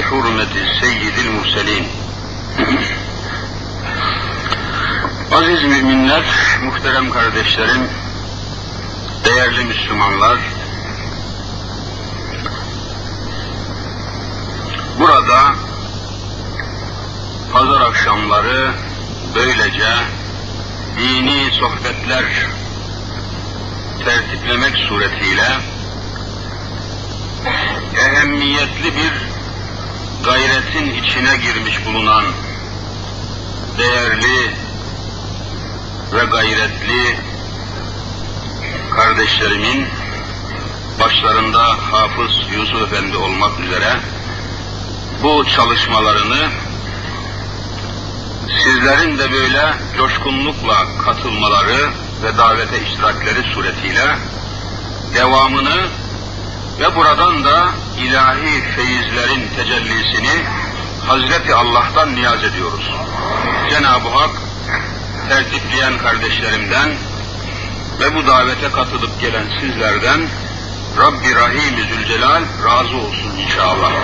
بحرمة 0.00 0.54
سيد 0.80 1.18
المرسلين 1.18 1.86
Aziz 5.32 5.64
müminler, 5.64 6.24
muhterem 6.64 7.10
kardeşlerim, 7.10 7.88
değerli 9.24 9.64
Müslümanlar, 9.64 10.38
burada 14.98 15.54
pazar 17.52 17.80
akşamları 17.80 18.72
böylece 19.34 19.88
dini 20.98 21.52
sohbetler 21.52 22.24
tertiplemek 24.04 24.76
suretiyle 24.76 25.48
ehemmiyetli 28.00 28.96
bir 28.96 29.29
gayretin 30.23 30.93
içine 30.93 31.37
girmiş 31.37 31.85
bulunan 31.85 32.23
değerli 33.77 34.53
ve 36.13 36.25
gayretli 36.25 37.19
kardeşlerimin 38.95 39.85
başlarında 40.99 41.63
Hafız 41.63 42.31
Yusuf 42.53 42.81
Efendi 42.81 43.17
olmak 43.17 43.59
üzere 43.59 43.99
bu 45.23 45.45
çalışmalarını 45.55 46.49
sizlerin 48.63 49.17
de 49.17 49.31
böyle 49.31 49.73
coşkunlukla 49.97 50.97
katılmaları 51.05 51.89
ve 52.23 52.37
davete 52.37 52.81
iştirakleri 52.81 53.43
suretiyle 53.53 54.15
devamını 55.15 56.00
ve 56.79 56.95
buradan 56.95 57.43
da 57.43 57.69
ilahi 57.97 58.63
feyizlerin 58.75 59.49
tecellisini 59.55 60.43
Hazreti 61.07 61.55
Allah'tan 61.55 62.15
niyaz 62.15 62.43
ediyoruz. 62.43 62.91
Cenab-ı 63.69 64.09
Hak 64.09 64.29
tertipleyen 65.29 65.97
kardeşlerimden 65.97 66.89
ve 67.99 68.15
bu 68.15 68.27
davete 68.27 68.71
katılıp 68.71 69.21
gelen 69.21 69.45
sizlerden 69.61 70.21
Rabbi 70.97 71.35
Rahim-i 71.35 71.93
Zülcelal 71.93 72.43
razı 72.65 72.97
olsun 72.97 73.37
inşallah. 73.37 73.91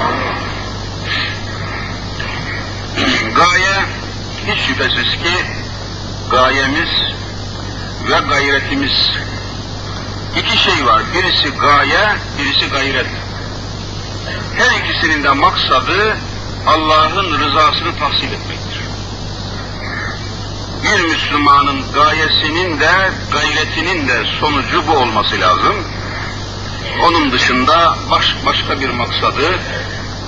Gaye 3.36 3.86
hiç 4.48 4.59
şüphesiz 4.59 5.24
ki 5.24 5.34
gayemiz 6.31 6.90
ve 8.09 8.20
gayretimiz 8.30 9.12
iki 10.40 10.58
şey 10.58 10.86
var. 10.86 11.04
Birisi 11.14 11.50
gaye, 11.50 12.16
birisi 12.40 12.70
gayret. 12.70 13.08
Her 14.58 14.80
ikisinin 14.80 15.24
de 15.24 15.32
maksadı 15.32 16.18
Allah'ın 16.68 17.40
rızasını 17.40 18.00
tahsil 18.00 18.32
etmektir. 18.32 18.82
Bir 20.84 21.06
Müslümanın 21.10 21.92
gayesinin 21.92 22.80
de 22.80 23.12
gayretinin 23.32 24.08
de 24.08 24.26
sonucu 24.40 24.88
bu 24.88 24.92
olması 24.92 25.42
lazım. 25.42 25.76
Onun 27.04 27.32
dışında 27.32 27.96
baş, 28.12 28.36
başka 28.46 28.80
bir 28.80 28.90
maksadı, 28.90 29.60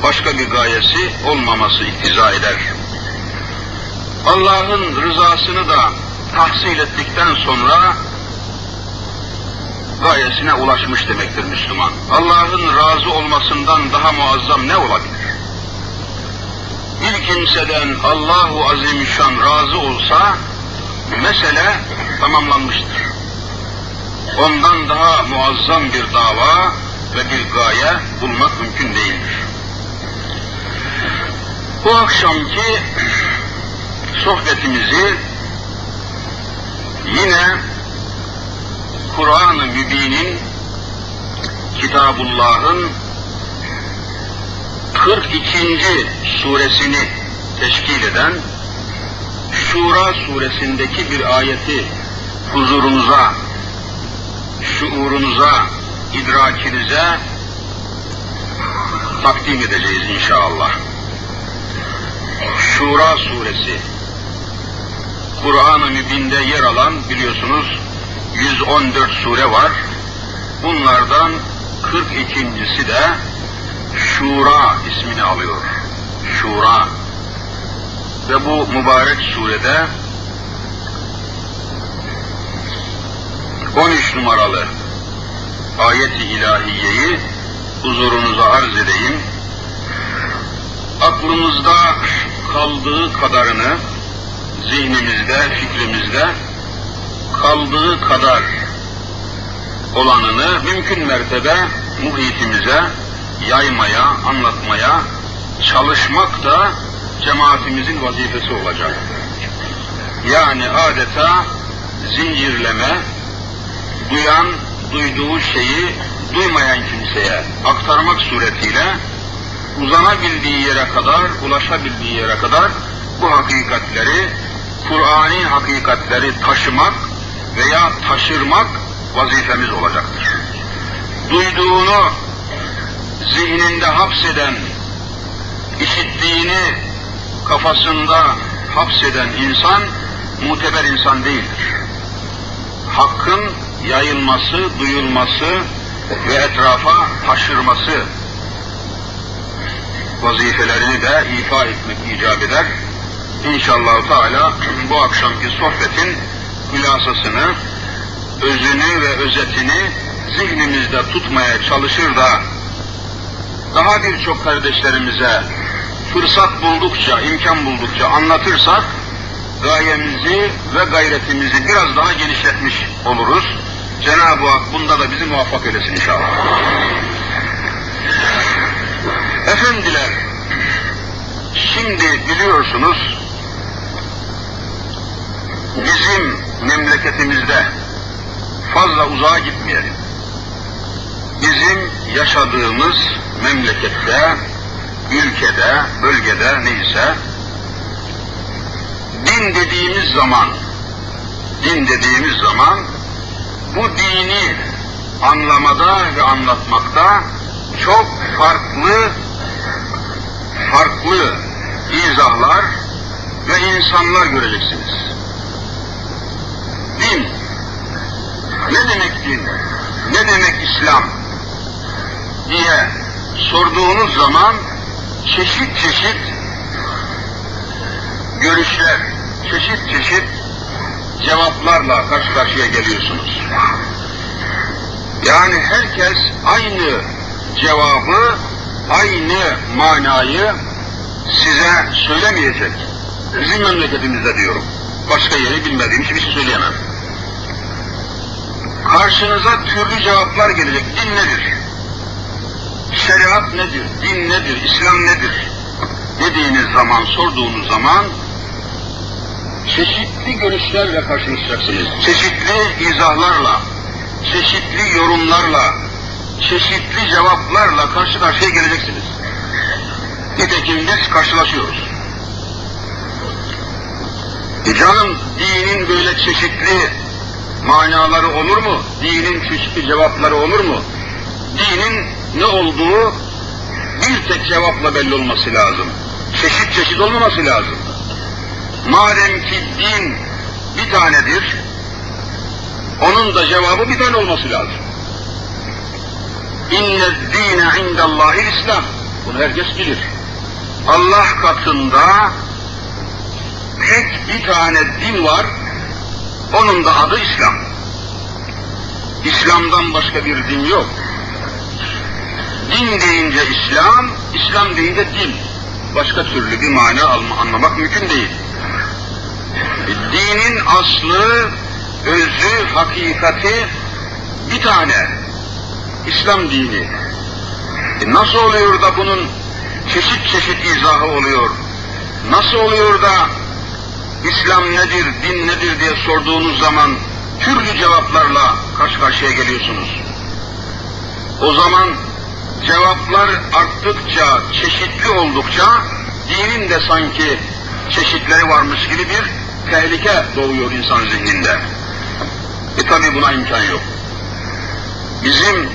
başka 0.03 0.37
bir 0.37 0.49
gayesi 0.49 1.11
olmaması 1.27 1.83
iktiza 1.83 2.31
eder. 2.31 2.59
Allah'ın 4.27 5.01
rızasını 5.01 5.69
da 5.69 5.89
tahsil 6.35 6.79
ettikten 6.79 7.35
sonra 7.35 7.95
gayesine 10.01 10.53
ulaşmış 10.53 11.09
demektir 11.09 11.43
Müslüman. 11.43 11.91
Allah'ın 12.11 12.77
razı 12.77 13.11
olmasından 13.11 13.91
daha 13.93 14.11
muazzam 14.11 14.67
ne 14.67 14.77
olabilir? 14.77 15.19
Bir 17.01 17.25
kimseden 17.25 17.95
Allahu 18.03 18.65
Azimüşşan 18.69 19.39
razı 19.39 19.77
olsa 19.77 20.37
mesele 21.21 21.75
tamamlanmıştır. 22.19 23.01
Ondan 24.37 24.89
daha 24.89 25.23
muazzam 25.23 25.83
bir 25.93 26.13
dava 26.13 26.73
ve 27.15 27.31
bir 27.31 27.53
gaye 27.53 27.99
bulmak 28.21 28.61
mümkün 28.61 28.95
değildir. 28.95 29.39
Bu 31.85 31.95
akşamki 31.95 32.81
sohbetimizi 34.23 35.15
yine 37.05 37.61
Kur'an-ı 39.19 39.65
Mübin'in 39.65 40.39
Kitabullah'ın 41.81 42.89
42. 44.93 46.07
suresini 46.41 47.09
teşkil 47.59 48.03
eden 48.03 48.33
Şura 49.51 50.13
suresindeki 50.13 51.11
bir 51.11 51.37
ayeti 51.37 51.85
huzurunuza, 52.53 53.33
şuurunuza, 54.63 55.65
idrakinize 56.13 57.19
takdim 59.23 59.61
edeceğiz 59.61 60.09
inşallah. 60.15 60.71
Şura 62.57 63.17
suresi 63.17 63.79
Kur'an-ı 65.43 65.91
Mübin'de 65.91 66.35
yer 66.35 66.63
alan 66.63 66.93
biliyorsunuz 67.09 67.79
114 68.35 69.11
sure 69.11 69.51
var. 69.51 69.71
Bunlardan 70.63 71.31
42.si 71.83 72.87
de 72.87 72.99
Şura 73.97 74.75
ismini 74.89 75.23
alıyor. 75.23 75.61
Şura. 76.33 76.87
Ve 78.29 78.45
bu 78.45 78.67
mübarek 78.67 79.21
surede 79.21 79.85
13 83.77 84.15
numaralı 84.15 84.65
ayeti 85.79 86.23
ilahiyeyi 86.23 87.19
huzurunuza 87.83 88.43
arz 88.43 88.77
edeyim. 88.77 89.19
Aklımızda 91.01 91.75
kaldığı 92.53 93.13
kadarını 93.13 93.77
zihnimizde, 94.69 95.55
fikrimizde 95.55 96.29
kaldığı 97.41 98.01
kadar 98.01 98.43
olanını 99.95 100.63
mümkün 100.63 101.07
mertebe 101.07 101.55
muhitimize 102.03 102.83
yaymaya, 103.49 104.03
anlatmaya 104.03 105.01
çalışmak 105.61 106.43
da 106.43 106.71
cemaatimizin 107.25 108.03
vazifesi 108.03 108.53
olacak. 108.53 108.97
Yani 110.31 110.69
adeta 110.69 111.45
zincirleme, 112.15 112.99
duyan, 114.09 114.47
duyduğu 114.91 115.39
şeyi 115.39 115.95
duymayan 116.33 116.79
kimseye 116.85 117.43
aktarmak 117.65 118.21
suretiyle 118.21 118.95
uzanabildiği 119.81 120.67
yere 120.67 120.89
kadar, 120.89 121.21
ulaşabildiği 121.45 122.13
yere 122.13 122.37
kadar 122.37 122.71
bu 123.21 123.31
hakikatleri, 123.31 124.29
Kur'ani 124.89 125.43
hakikatleri 125.43 126.39
taşımak 126.39 126.93
veya 127.59 127.91
taşırmak 128.09 128.67
vazifemiz 129.15 129.69
olacaktır. 129.69 130.27
Duyduğunu 131.29 132.11
zihninde 133.35 133.85
hapseden, 133.85 134.55
işittiğini 135.81 136.73
kafasında 137.47 138.35
hapseden 138.75 139.27
insan 139.27 139.83
muteber 140.47 140.83
insan 140.83 141.25
değildir. 141.25 141.73
Hakkın 142.89 143.41
yayılması, 143.87 144.79
duyulması 144.79 145.61
ve 146.27 146.33
etrafa 146.33 147.07
taşırması 147.27 148.05
vazifelerini 150.21 151.01
de 151.01 151.27
ifa 151.39 151.65
etmek 151.65 151.97
icap 152.13 152.43
eder. 152.43 152.65
İnşallah 153.53 154.07
Teala 154.07 154.53
bu 154.89 155.01
akşamki 155.01 155.47
sohbetin 155.49 156.17
hülasasını, 156.73 157.53
özünü 158.41 159.01
ve 159.01 159.15
özetini 159.15 159.91
zihnimizde 160.37 161.11
tutmaya 161.11 161.61
çalışır 161.61 162.15
da 162.15 162.29
daha 163.75 164.03
birçok 164.03 164.43
kardeşlerimize 164.43 165.43
fırsat 166.13 166.61
buldukça, 166.61 167.21
imkan 167.21 167.65
buldukça 167.65 168.07
anlatırsak 168.07 168.83
gayemizi 169.63 170.51
ve 170.75 170.83
gayretimizi 170.91 171.67
biraz 171.67 171.95
daha 171.95 172.13
genişletmiş 172.13 172.75
oluruz. 173.05 173.43
Cenab-ı 174.01 174.47
Hak 174.47 174.73
bunda 174.73 174.99
da 174.99 175.11
bizi 175.11 175.25
muvaffak 175.25 175.65
eylesin 175.65 175.91
inşallah. 175.91 176.29
Efendiler, 179.47 180.09
şimdi 181.55 182.27
biliyorsunuz 182.27 183.17
bizim 185.77 186.48
memleketimizde 186.61 187.65
fazla 188.73 189.07
uzağa 189.07 189.39
gitmeyelim. 189.39 189.93
Bizim 191.41 191.91
yaşadığımız 192.15 192.97
memlekette, 193.43 194.35
ülke 195.11 195.27
ülkede, 195.27 195.81
bölgede 196.01 196.63
neyse 196.63 197.15
din 199.25 199.55
dediğimiz 199.55 200.11
zaman 200.15 200.49
din 201.63 201.87
dediğimiz 201.87 202.35
zaman 202.37 202.79
bu 203.75 203.97
dini 203.97 204.55
anlamada 205.21 206.15
ve 206.15 206.23
anlatmakta 206.23 207.23
çok 207.85 208.07
farklı 208.37 209.11
farklı 210.71 211.35
izahlar 211.91 212.65
ve 213.47 213.77
insanlar 213.77 214.25
göreceksiniz. 214.25 215.18
Din 217.01 217.27
ne 218.71 218.89
demek 218.89 219.25
din? 219.25 219.45
Ne 220.11 220.27
demek 220.27 220.69
İslam? 220.69 221.19
diye 222.49 222.89
sorduğunuz 223.51 224.15
zaman 224.15 224.55
çeşit 225.35 225.77
çeşit 225.77 226.17
görüşler, 228.41 228.99
çeşit 229.51 229.89
çeşit 229.89 230.23
cevaplarla 231.25 232.09
karşı 232.09 232.33
karşıya 232.33 232.65
geliyorsunuz. 232.65 233.41
Yani 235.25 235.59
herkes 235.59 236.17
aynı 236.45 237.01
cevabı, 237.61 238.37
aynı 238.89 239.57
manayı 239.75 240.53
size 241.31 241.91
söylemeyecek. 242.07 242.71
Bizim 243.41 243.63
memleketimizde 243.63 244.37
diyorum. 244.37 244.63
Başka 245.09 245.37
yeri 245.37 245.65
bilmediğim 245.65 246.01
için 246.01 246.15
bir 246.15 246.21
şey 246.21 246.31
söyleyemem. 246.33 246.88
Karşınıza 248.91 249.63
türlü 249.65 250.01
cevaplar 250.03 250.49
gelecek. 250.49 250.83
Din 250.85 251.11
nedir? 251.15 251.53
Şeriat 252.95 253.53
nedir? 253.53 253.83
Din 254.01 254.29
nedir? 254.29 254.61
İslam 254.63 255.05
nedir? 255.05 255.31
Dediğiniz 256.19 256.65
zaman, 256.73 257.05
sorduğunuz 257.05 257.67
zaman 257.67 258.05
çeşitli 259.67 260.39
görüşlerle 260.39 261.01
karşılaşacaksınız. 261.01 261.87
Çeşitli 262.05 262.89
izahlarla, 262.89 263.61
çeşitli 264.33 264.97
yorumlarla, 264.97 265.73
çeşitli 266.49 267.09
cevaplarla 267.09 267.89
karşı 267.89 268.19
karşıya 268.19 268.49
geleceksiniz. 268.49 269.03
Nitekim 270.37 270.87
biz 270.87 271.09
karşılaşıyoruz. 271.09 271.83
E 274.65 274.73
canım 274.73 275.17
dinin 275.39 275.89
böyle 275.89 276.17
çeşitli 276.17 277.08
manaları 277.67 278.27
olur 278.27 278.57
mu? 278.57 278.81
Dinin 279.01 279.41
çeşitli 279.49 279.87
cevapları 279.87 280.35
olur 280.35 280.59
mu? 280.59 280.81
Dinin 281.57 282.05
ne 282.37 282.45
olduğu 282.45 283.13
bir 284.01 284.33
tek 284.33 284.47
cevapla 284.47 284.95
belli 284.95 285.13
olması 285.13 285.53
lazım. 285.53 285.87
Çeşit 286.41 286.73
çeşit 286.73 286.99
olmaması 286.99 287.45
lazım. 287.45 287.77
Madem 288.89 289.41
ki 289.41 289.63
din 289.79 290.15
bir 290.77 290.91
tanedir, 290.91 291.55
onun 293.01 293.35
da 293.35 293.47
cevabı 293.47 293.89
bir 293.89 293.99
tane 293.99 294.17
olması 294.17 294.49
lazım. 294.49 294.75
İnne 296.71 297.09
dine 297.33 297.89
indallahil 297.89 298.47
İslam. 298.47 298.83
Bunu 299.25 299.39
herkes 299.39 299.65
bilir. 299.77 299.99
Allah 300.87 301.25
katında 301.41 302.31
tek 303.79 304.27
bir 304.27 304.53
tane 304.53 304.79
din 305.01 305.25
var, 305.25 305.45
onun 306.53 306.85
da 306.85 306.95
adı 306.95 307.19
İslam. 307.19 307.53
İslam'dan 309.25 309.93
başka 309.93 310.25
bir 310.25 310.49
din 310.49 310.65
yok. 310.65 310.89
Din 312.71 313.01
deyince 313.01 313.39
İslam, 313.49 314.09
İslam 314.33 314.77
deyince 314.77 315.07
din. 315.13 315.35
Başka 315.95 316.23
türlü 316.23 316.61
bir 316.61 316.69
mana 316.69 317.05
alma, 317.05 317.35
anlamak 317.35 317.77
mümkün 317.77 318.09
değil. 318.09 318.29
Dinin 319.87 320.59
aslı, 320.65 321.49
özü, 322.05 322.67
hakikati 322.73 323.67
bir 324.51 324.61
tane. 324.61 325.09
İslam 326.07 326.51
dini. 326.51 326.89
E 328.01 328.13
nasıl 328.13 328.37
oluyor 328.37 328.81
da 328.81 328.97
bunun 328.97 329.27
çeşit 329.93 330.27
çeşit 330.27 330.65
izahı 330.65 331.05
oluyor? 331.05 331.49
Nasıl 332.29 332.57
oluyor 332.57 333.01
da 333.01 333.29
İslam 334.23 334.71
nedir, 334.71 335.05
din 335.23 335.47
nedir 335.47 335.79
diye 335.79 335.95
sorduğunuz 336.05 336.59
zaman 336.59 336.91
türlü 337.39 337.77
cevaplarla 337.77 338.55
karşı 338.77 338.99
karşıya 338.99 339.31
geliyorsunuz. 339.31 340.01
O 341.41 341.53
zaman 341.53 341.89
cevaplar 342.67 343.29
arttıkça, 343.53 344.41
çeşitli 344.53 345.09
oldukça 345.09 345.65
dinin 346.29 346.69
de 346.69 346.79
sanki 346.87 347.39
çeşitleri 347.89 348.49
varmış 348.49 348.87
gibi 348.87 349.09
bir 349.09 349.23
tehlike 349.71 350.25
doğuyor 350.35 350.71
insan 350.71 350.99
zihninde. 350.99 351.59
E 352.77 352.85
tabi 352.87 353.15
buna 353.15 353.31
imkan 353.31 353.63
yok. 353.63 353.81
Bizim 355.23 355.69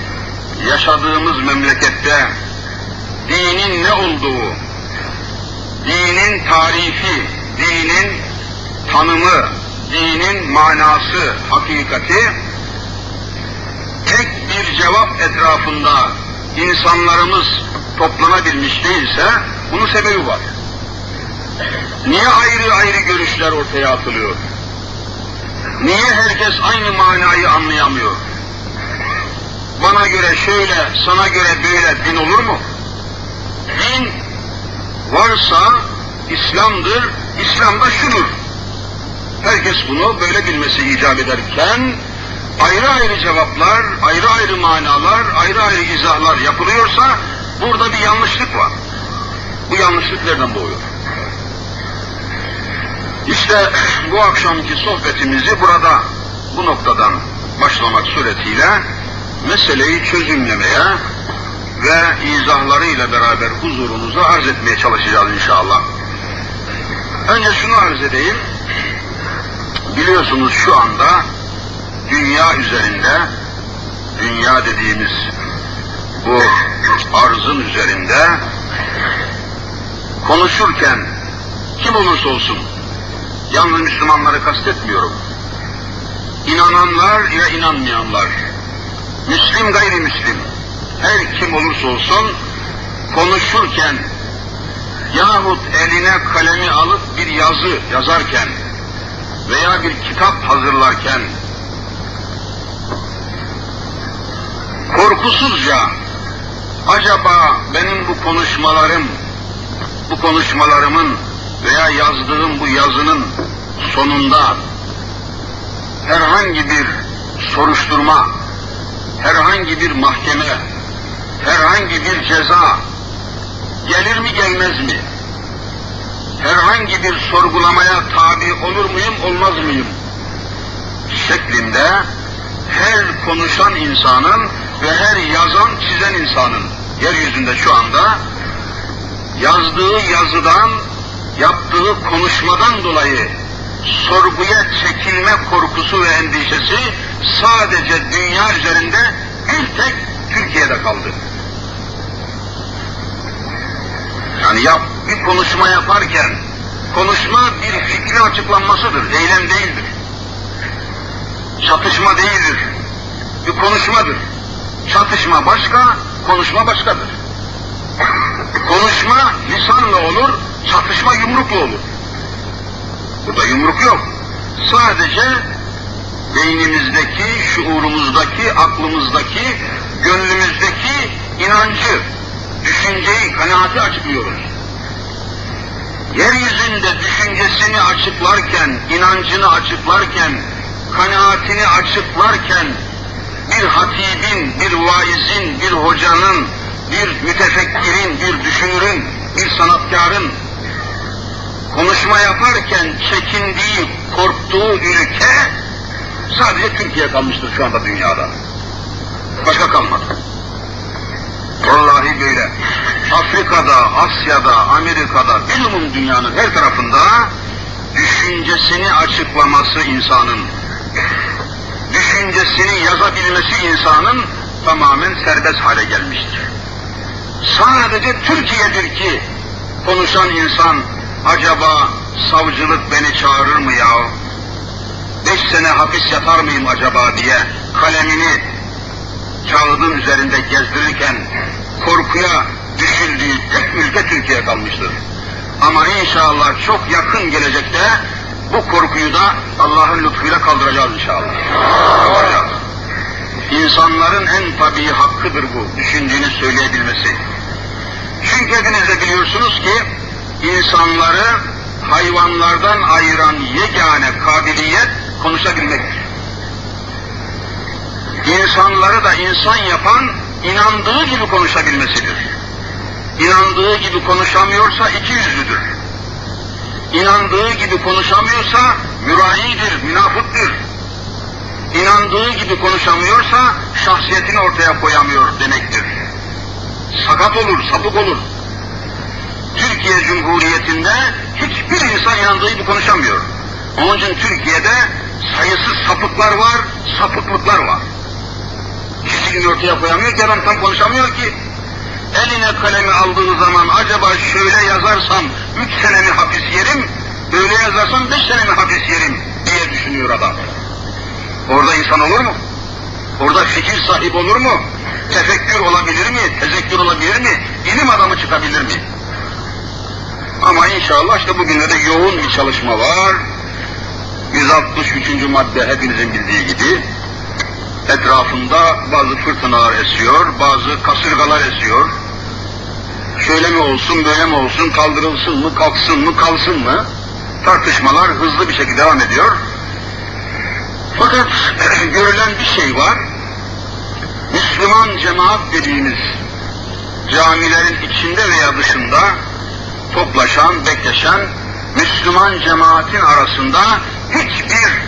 yaşadığımız 0.70 1.38
memlekette 1.38 2.28
dinin 3.28 3.84
ne 3.84 3.92
olduğu, 3.92 4.54
dinin 5.86 6.44
tarifi, 6.44 7.22
dinin 7.58 8.33
tanımı, 8.94 9.48
dinin 9.92 10.52
manası, 10.52 11.34
hakikati 11.50 12.32
tek 14.06 14.28
bir 14.48 14.82
cevap 14.82 15.20
etrafında 15.20 16.08
insanlarımız 16.56 17.46
toplanabilmiş 17.98 18.84
değilse 18.84 19.26
bunun 19.72 19.86
sebebi 19.86 20.26
var. 20.26 20.38
Niye 22.06 22.28
ayrı 22.28 22.74
ayrı 22.74 23.00
görüşler 23.00 23.52
ortaya 23.52 23.90
atılıyor? 23.90 24.36
Niye 25.82 26.14
herkes 26.14 26.54
aynı 26.62 26.92
manayı 26.92 27.50
anlayamıyor? 27.50 28.12
Bana 29.82 30.08
göre 30.08 30.36
şöyle, 30.36 30.74
sana 31.06 31.28
göre 31.28 31.48
böyle 31.64 32.04
din 32.04 32.16
olur 32.16 32.38
mu? 32.38 32.58
Din 33.68 34.12
varsa 35.12 35.72
İslam'dır, 36.30 37.10
İslam 37.42 37.80
da 37.80 37.90
şudur. 37.90 38.43
Herkes 39.44 39.76
bunu 39.88 40.20
böyle 40.20 40.46
bilmesi 40.46 40.88
icap 40.88 41.18
ederken 41.18 41.92
ayrı 42.60 42.88
ayrı 42.88 43.20
cevaplar, 43.20 43.84
ayrı 44.02 44.30
ayrı 44.30 44.56
manalar, 44.56 45.24
ayrı 45.36 45.62
ayrı 45.62 45.82
izahlar 45.82 46.38
yapılıyorsa 46.38 47.18
burada 47.60 47.92
bir 47.92 47.98
yanlışlık 47.98 48.56
var. 48.56 48.72
Bu 49.70 49.76
yanlışlık 49.76 50.24
nereden 50.24 50.54
doğuyor? 50.54 50.78
İşte 53.26 53.70
bu 54.12 54.20
akşamki 54.20 54.74
sohbetimizi 54.76 55.60
burada, 55.60 56.02
bu 56.56 56.66
noktadan 56.66 57.12
başlamak 57.60 58.06
suretiyle 58.06 58.82
meseleyi 59.48 60.04
çözümlemeye 60.04 60.80
ve 61.82 62.28
izahlarıyla 62.30 63.12
beraber 63.12 63.48
huzurunuza 63.62 64.22
arz 64.22 64.48
etmeye 64.48 64.76
çalışacağız 64.76 65.32
inşallah. 65.32 65.80
Önce 67.28 67.52
şunu 67.52 67.76
arz 67.76 68.02
edeyim. 68.02 68.36
Biliyorsunuz 69.96 70.52
şu 70.52 70.76
anda 70.76 71.24
dünya 72.10 72.56
üzerinde, 72.56 73.20
dünya 74.22 74.66
dediğimiz 74.66 75.12
bu 76.26 76.40
arzın 77.16 77.60
üzerinde 77.60 78.28
konuşurken 80.26 81.06
kim 81.82 81.96
olursa 81.96 82.28
olsun, 82.28 82.58
yalnız 83.52 83.80
Müslümanları 83.80 84.44
kastetmiyorum. 84.44 85.12
İnananlar 86.46 87.20
ile 87.20 87.58
inanmayanlar, 87.58 88.28
Müslim 89.28 89.72
gayrimüslim, 89.72 90.36
her 91.02 91.40
kim 91.40 91.54
olursa 91.54 91.86
olsun 91.86 92.32
konuşurken 93.14 93.96
yahut 95.16 95.60
eline 95.82 96.24
kalemi 96.34 96.70
alıp 96.70 97.00
bir 97.16 97.26
yazı 97.26 97.78
yazarken 97.92 98.48
veya 99.48 99.82
bir 99.82 100.02
kitap 100.02 100.34
hazırlarken 100.48 101.20
korkusuzca 104.96 105.76
acaba 106.88 107.56
benim 107.74 108.08
bu 108.08 108.24
konuşmalarım, 108.24 109.04
bu 110.10 110.20
konuşmalarımın 110.20 111.16
veya 111.64 111.88
yazdığım 111.88 112.60
bu 112.60 112.68
yazının 112.68 113.24
sonunda 113.94 114.56
herhangi 116.06 116.64
bir 116.68 116.86
soruşturma, 117.54 118.28
herhangi 119.22 119.80
bir 119.80 119.90
mahkeme, 119.90 120.58
herhangi 121.44 122.04
bir 122.04 122.24
ceza 122.24 122.78
gelir 123.88 124.18
mi 124.18 124.34
gelmez 124.34 124.80
mi? 124.80 125.13
Herhangi 126.44 127.02
bir 127.02 127.18
sorgulamaya 127.30 128.08
tabi 128.16 128.52
olur 128.52 128.90
muyum, 128.90 129.14
olmaz 129.24 129.64
mıyım? 129.64 129.86
Şeklinde 131.28 131.84
her 132.70 133.24
konuşan 133.24 133.74
insanın 133.74 134.40
ve 134.82 134.92
her 134.92 135.16
yazan, 135.16 135.70
çizen 135.80 136.14
insanın 136.14 136.62
yeryüzünde 137.02 137.56
şu 137.56 137.74
anda 137.74 138.18
yazdığı 139.40 140.00
yazıdan, 140.12 140.70
yaptığı 141.38 142.10
konuşmadan 142.10 142.84
dolayı 142.84 143.28
sorguya 143.84 144.66
çekilme 144.82 145.32
korkusu 145.50 146.02
ve 146.02 146.08
endişesi 146.08 146.78
sadece 147.42 148.02
dünya 148.12 148.56
üzerinde 148.58 149.14
bir 149.46 149.82
tek 149.82 149.94
Türkiye'de 150.34 150.82
kaldı. 150.82 151.12
Yani 154.42 154.62
yap, 154.62 154.80
bir 155.08 155.24
konuşma 155.24 155.68
yaparken, 155.68 156.34
konuşma 156.94 157.40
bir 157.62 157.84
fikri 157.84 158.20
açıklanmasıdır, 158.20 159.10
eylem 159.10 159.48
değildir. 159.48 159.84
Çatışma 161.68 162.16
değildir, 162.16 162.58
bir 163.46 163.60
konuşmadır. 163.60 164.16
Çatışma 164.92 165.46
başka, 165.46 165.96
konuşma 166.26 166.66
başkadır. 166.66 167.08
Konuşma 168.68 169.32
lisanla 169.50 169.96
olur, 169.96 170.30
çatışma 170.70 171.14
yumrukla 171.14 171.56
olur. 171.56 171.80
Burada 173.26 173.44
yumruk 173.44 173.82
yok. 173.84 174.00
Sadece 174.70 175.22
beynimizdeki, 176.36 177.44
şuurumuzdaki, 177.54 178.52
aklımızdaki, 178.52 179.56
gönlümüzdeki 180.04 181.10
inancı, 181.38 182.00
düşünceyi, 182.64 183.32
kanaati 183.32 183.80
açıklıyoruz. 183.80 184.53
Yeryüzünde 186.16 186.98
düşüncesini 187.00 187.80
açıklarken, 187.80 188.80
inancını 188.90 189.48
açıklarken, 189.48 190.42
kanaatini 190.96 191.66
açıklarken, 191.66 192.66
bir 193.50 193.66
hatibin, 193.66 194.60
bir 194.60 194.72
vaizin, 194.72 195.60
bir 195.60 195.72
hocanın, 195.72 196.46
bir 196.90 197.22
mütefekkirin, 197.22 198.20
bir 198.20 198.44
düşünürün, 198.44 199.04
bir 199.36 199.50
sanatkarın 199.58 200.32
konuşma 201.74 202.20
yaparken 202.20 202.98
çekindiği, 203.10 203.90
korktuğu 204.16 204.74
ülke 204.74 205.34
sadece 206.38 206.76
Türkiye 206.76 207.10
kalmıştır 207.10 207.52
şu 207.56 207.64
anda 207.64 207.84
dünyada. 207.84 208.28
Başka 209.46 209.70
kalmadı. 209.70 210.33
Vallahi 211.66 212.20
böyle. 212.20 212.50
Afrika'da, 213.12 213.76
Asya'da, 213.96 214.56
Amerika'da, 214.56 215.40
bilumum 215.48 215.94
dünyanın 215.94 216.36
her 216.36 216.54
tarafında 216.54 216.98
düşüncesini 217.94 218.94
açıklaması 218.94 219.80
insanın, 219.80 220.38
düşüncesini 221.92 222.84
yazabilmesi 222.84 223.66
insanın 223.66 224.24
tamamen 224.64 225.14
serbest 225.24 225.60
hale 225.60 225.84
gelmiştir. 225.84 226.40
Sadece 227.58 228.20
Türkiye'dir 228.22 228.94
ki 228.94 229.20
konuşan 229.86 230.30
insan 230.30 230.76
acaba 231.26 231.88
savcılık 232.30 232.80
beni 232.92 233.14
çağırır 233.14 233.56
mı 233.56 233.72
ya? 233.72 233.86
Beş 235.26 235.40
sene 235.52 235.68
hapis 235.68 236.12
yatar 236.12 236.38
mıyım 236.38 236.66
acaba 236.66 237.16
diye 237.16 237.36
kalemini 237.80 238.53
kağıdın 239.52 239.98
üzerinde 239.98 240.40
gezdirirken 240.40 241.16
korkuya 241.84 242.44
düşüldüğü 242.78 243.36
tek 243.52 243.74
ülke 243.74 244.06
Türkiye 244.06 244.44
kalmıştır. 244.44 244.90
Ama 245.60 245.88
inşallah 245.88 246.66
çok 246.66 246.90
yakın 246.90 247.30
gelecekte 247.30 247.78
bu 248.52 248.70
korkuyu 248.70 249.14
da 249.14 249.34
Allah'ın 249.58 250.04
lütfuyla 250.04 250.40
kaldıracağız 250.40 250.92
inşallah. 250.94 251.34
Kaldıracağız. 252.04 252.52
İnsanların 253.50 254.26
en 254.26 254.58
tabii 254.58 254.86
hakkıdır 254.86 255.44
bu, 255.54 255.78
düşündüğünü 255.78 256.30
söyleyebilmesi. 256.30 257.16
Çünkü 258.24 258.54
hepiniz 258.54 258.88
de 258.88 259.00
biliyorsunuz 259.00 259.60
ki 259.60 259.72
insanları 260.46 261.40
hayvanlardan 261.90 262.82
ayıran 262.82 263.34
yegane 263.34 264.18
kabiliyet 264.18 264.88
konuşabilmektir. 265.22 266.03
İnsanları 268.26 269.04
da 269.04 269.14
insan 269.14 269.56
yapan 269.56 270.10
inandığı 270.44 271.04
gibi 271.04 271.26
konuşabilmesidir. 271.26 272.16
İnandığı 273.20 273.76
gibi 273.76 274.04
konuşamıyorsa 274.04 274.90
iki 274.90 275.12
yüzlüdür. 275.12 275.60
İnandığı 276.92 277.52
gibi 277.52 277.82
konuşamıyorsa 277.82 278.76
müraidir, 279.06 279.82
münafıktır. 279.82 280.52
İnandığı 281.74 282.30
gibi 282.30 282.60
konuşamıyorsa 282.60 283.54
şahsiyetini 283.84 284.40
ortaya 284.40 284.80
koyamıyor 284.80 285.40
demektir. 285.40 285.84
Sakat 287.08 287.36
olur, 287.36 287.58
sapık 287.72 287.96
olur. 287.96 288.16
Türkiye 289.56 290.00
Cumhuriyeti'nde 290.00 290.92
hiçbir 291.36 291.80
insan 291.88 292.18
inandığı 292.18 292.50
gibi 292.50 292.64
konuşamıyor. 292.64 293.20
Onun 293.78 293.98
için 293.98 294.14
Türkiye'de 294.14 294.74
sayısız 295.36 295.74
sapıklar 295.88 296.32
var, 296.32 296.56
sapıklıklar 296.98 297.58
var. 297.58 297.80
Kişiliğini 299.06 299.48
ortaya 299.48 299.80
koyamıyor 299.80 300.16
ki 300.16 300.24
adam 300.24 300.44
tam 300.44 300.60
konuşamıyor 300.60 301.14
ki. 301.14 301.34
Eline 302.14 302.54
kalemi 302.62 302.90
aldığı 302.90 303.44
zaman 303.44 303.68
acaba 303.68 304.06
şöyle 304.32 304.66
yazarsam 304.66 305.24
üç 305.58 305.86
sene 305.86 306.02
mi 306.02 306.10
hapis 306.10 306.42
yerim, 306.56 306.86
böyle 307.32 307.54
yazarsam 307.54 308.10
beş 308.10 308.22
sene 308.22 308.44
mi 308.44 308.50
hapis 308.56 308.88
yerim 308.88 309.20
diye 309.46 309.70
düşünüyor 309.72 310.10
adam. 310.10 310.32
Orada 311.50 311.74
insan 311.74 312.00
olur 312.00 312.20
mu? 312.20 312.34
Orada 313.20 313.44
fikir 313.44 313.82
sahibi 313.86 314.16
olur 314.16 314.36
mu? 314.36 314.60
Tefekkür 315.10 315.60
olabilir 315.60 316.10
mi? 316.10 316.40
Tezekkür 316.40 316.78
olabilir 316.78 317.20
mi? 317.20 317.46
İlim 317.74 317.90
adamı 317.90 318.18
çıkabilir 318.18 318.62
mi? 318.62 318.84
Ama 320.42 320.66
inşallah 320.68 321.18
işte 321.18 321.38
bugünlerde 321.38 321.78
yoğun 321.78 322.18
bir 322.18 322.30
çalışma 322.30 322.78
var. 322.78 323.16
163. 324.34 325.28
madde 325.28 325.66
hepinizin 325.66 326.12
bildiği 326.12 326.46
gibi 326.46 326.84
etrafında 327.88 328.76
bazı 328.92 329.16
fırtınalar 329.16 329.72
esiyor, 329.72 330.38
bazı 330.40 330.82
kasırgalar 330.82 331.40
esiyor. 331.40 331.88
Şöyle 333.26 333.50
mi 333.50 333.58
olsun, 333.58 334.04
böyle 334.04 334.26
mi 334.26 334.34
olsun, 334.34 334.70
kaldırılsın 334.70 335.38
mı, 335.38 335.54
kalksın 335.54 336.04
mı, 336.04 336.16
kalsın 336.16 336.58
mı? 336.58 336.86
Tartışmalar 337.44 338.10
hızlı 338.10 338.48
bir 338.48 338.54
şekilde 338.54 338.76
devam 338.76 339.00
ediyor. 339.00 339.36
Fakat 340.98 341.28
görülen 341.94 342.32
bir 342.38 342.44
şey 342.44 342.76
var. 342.76 342.98
Müslüman 344.32 344.98
cemaat 344.98 345.40
dediğimiz 345.52 345.98
camilerin 347.12 347.90
içinde 347.90 348.28
veya 348.28 348.56
dışında 348.58 349.00
toplaşan, 349.94 350.66
bekleşen 350.66 351.20
Müslüman 351.76 352.40
cemaatin 352.40 353.00
arasında 353.00 353.60
hiçbir 354.10 354.82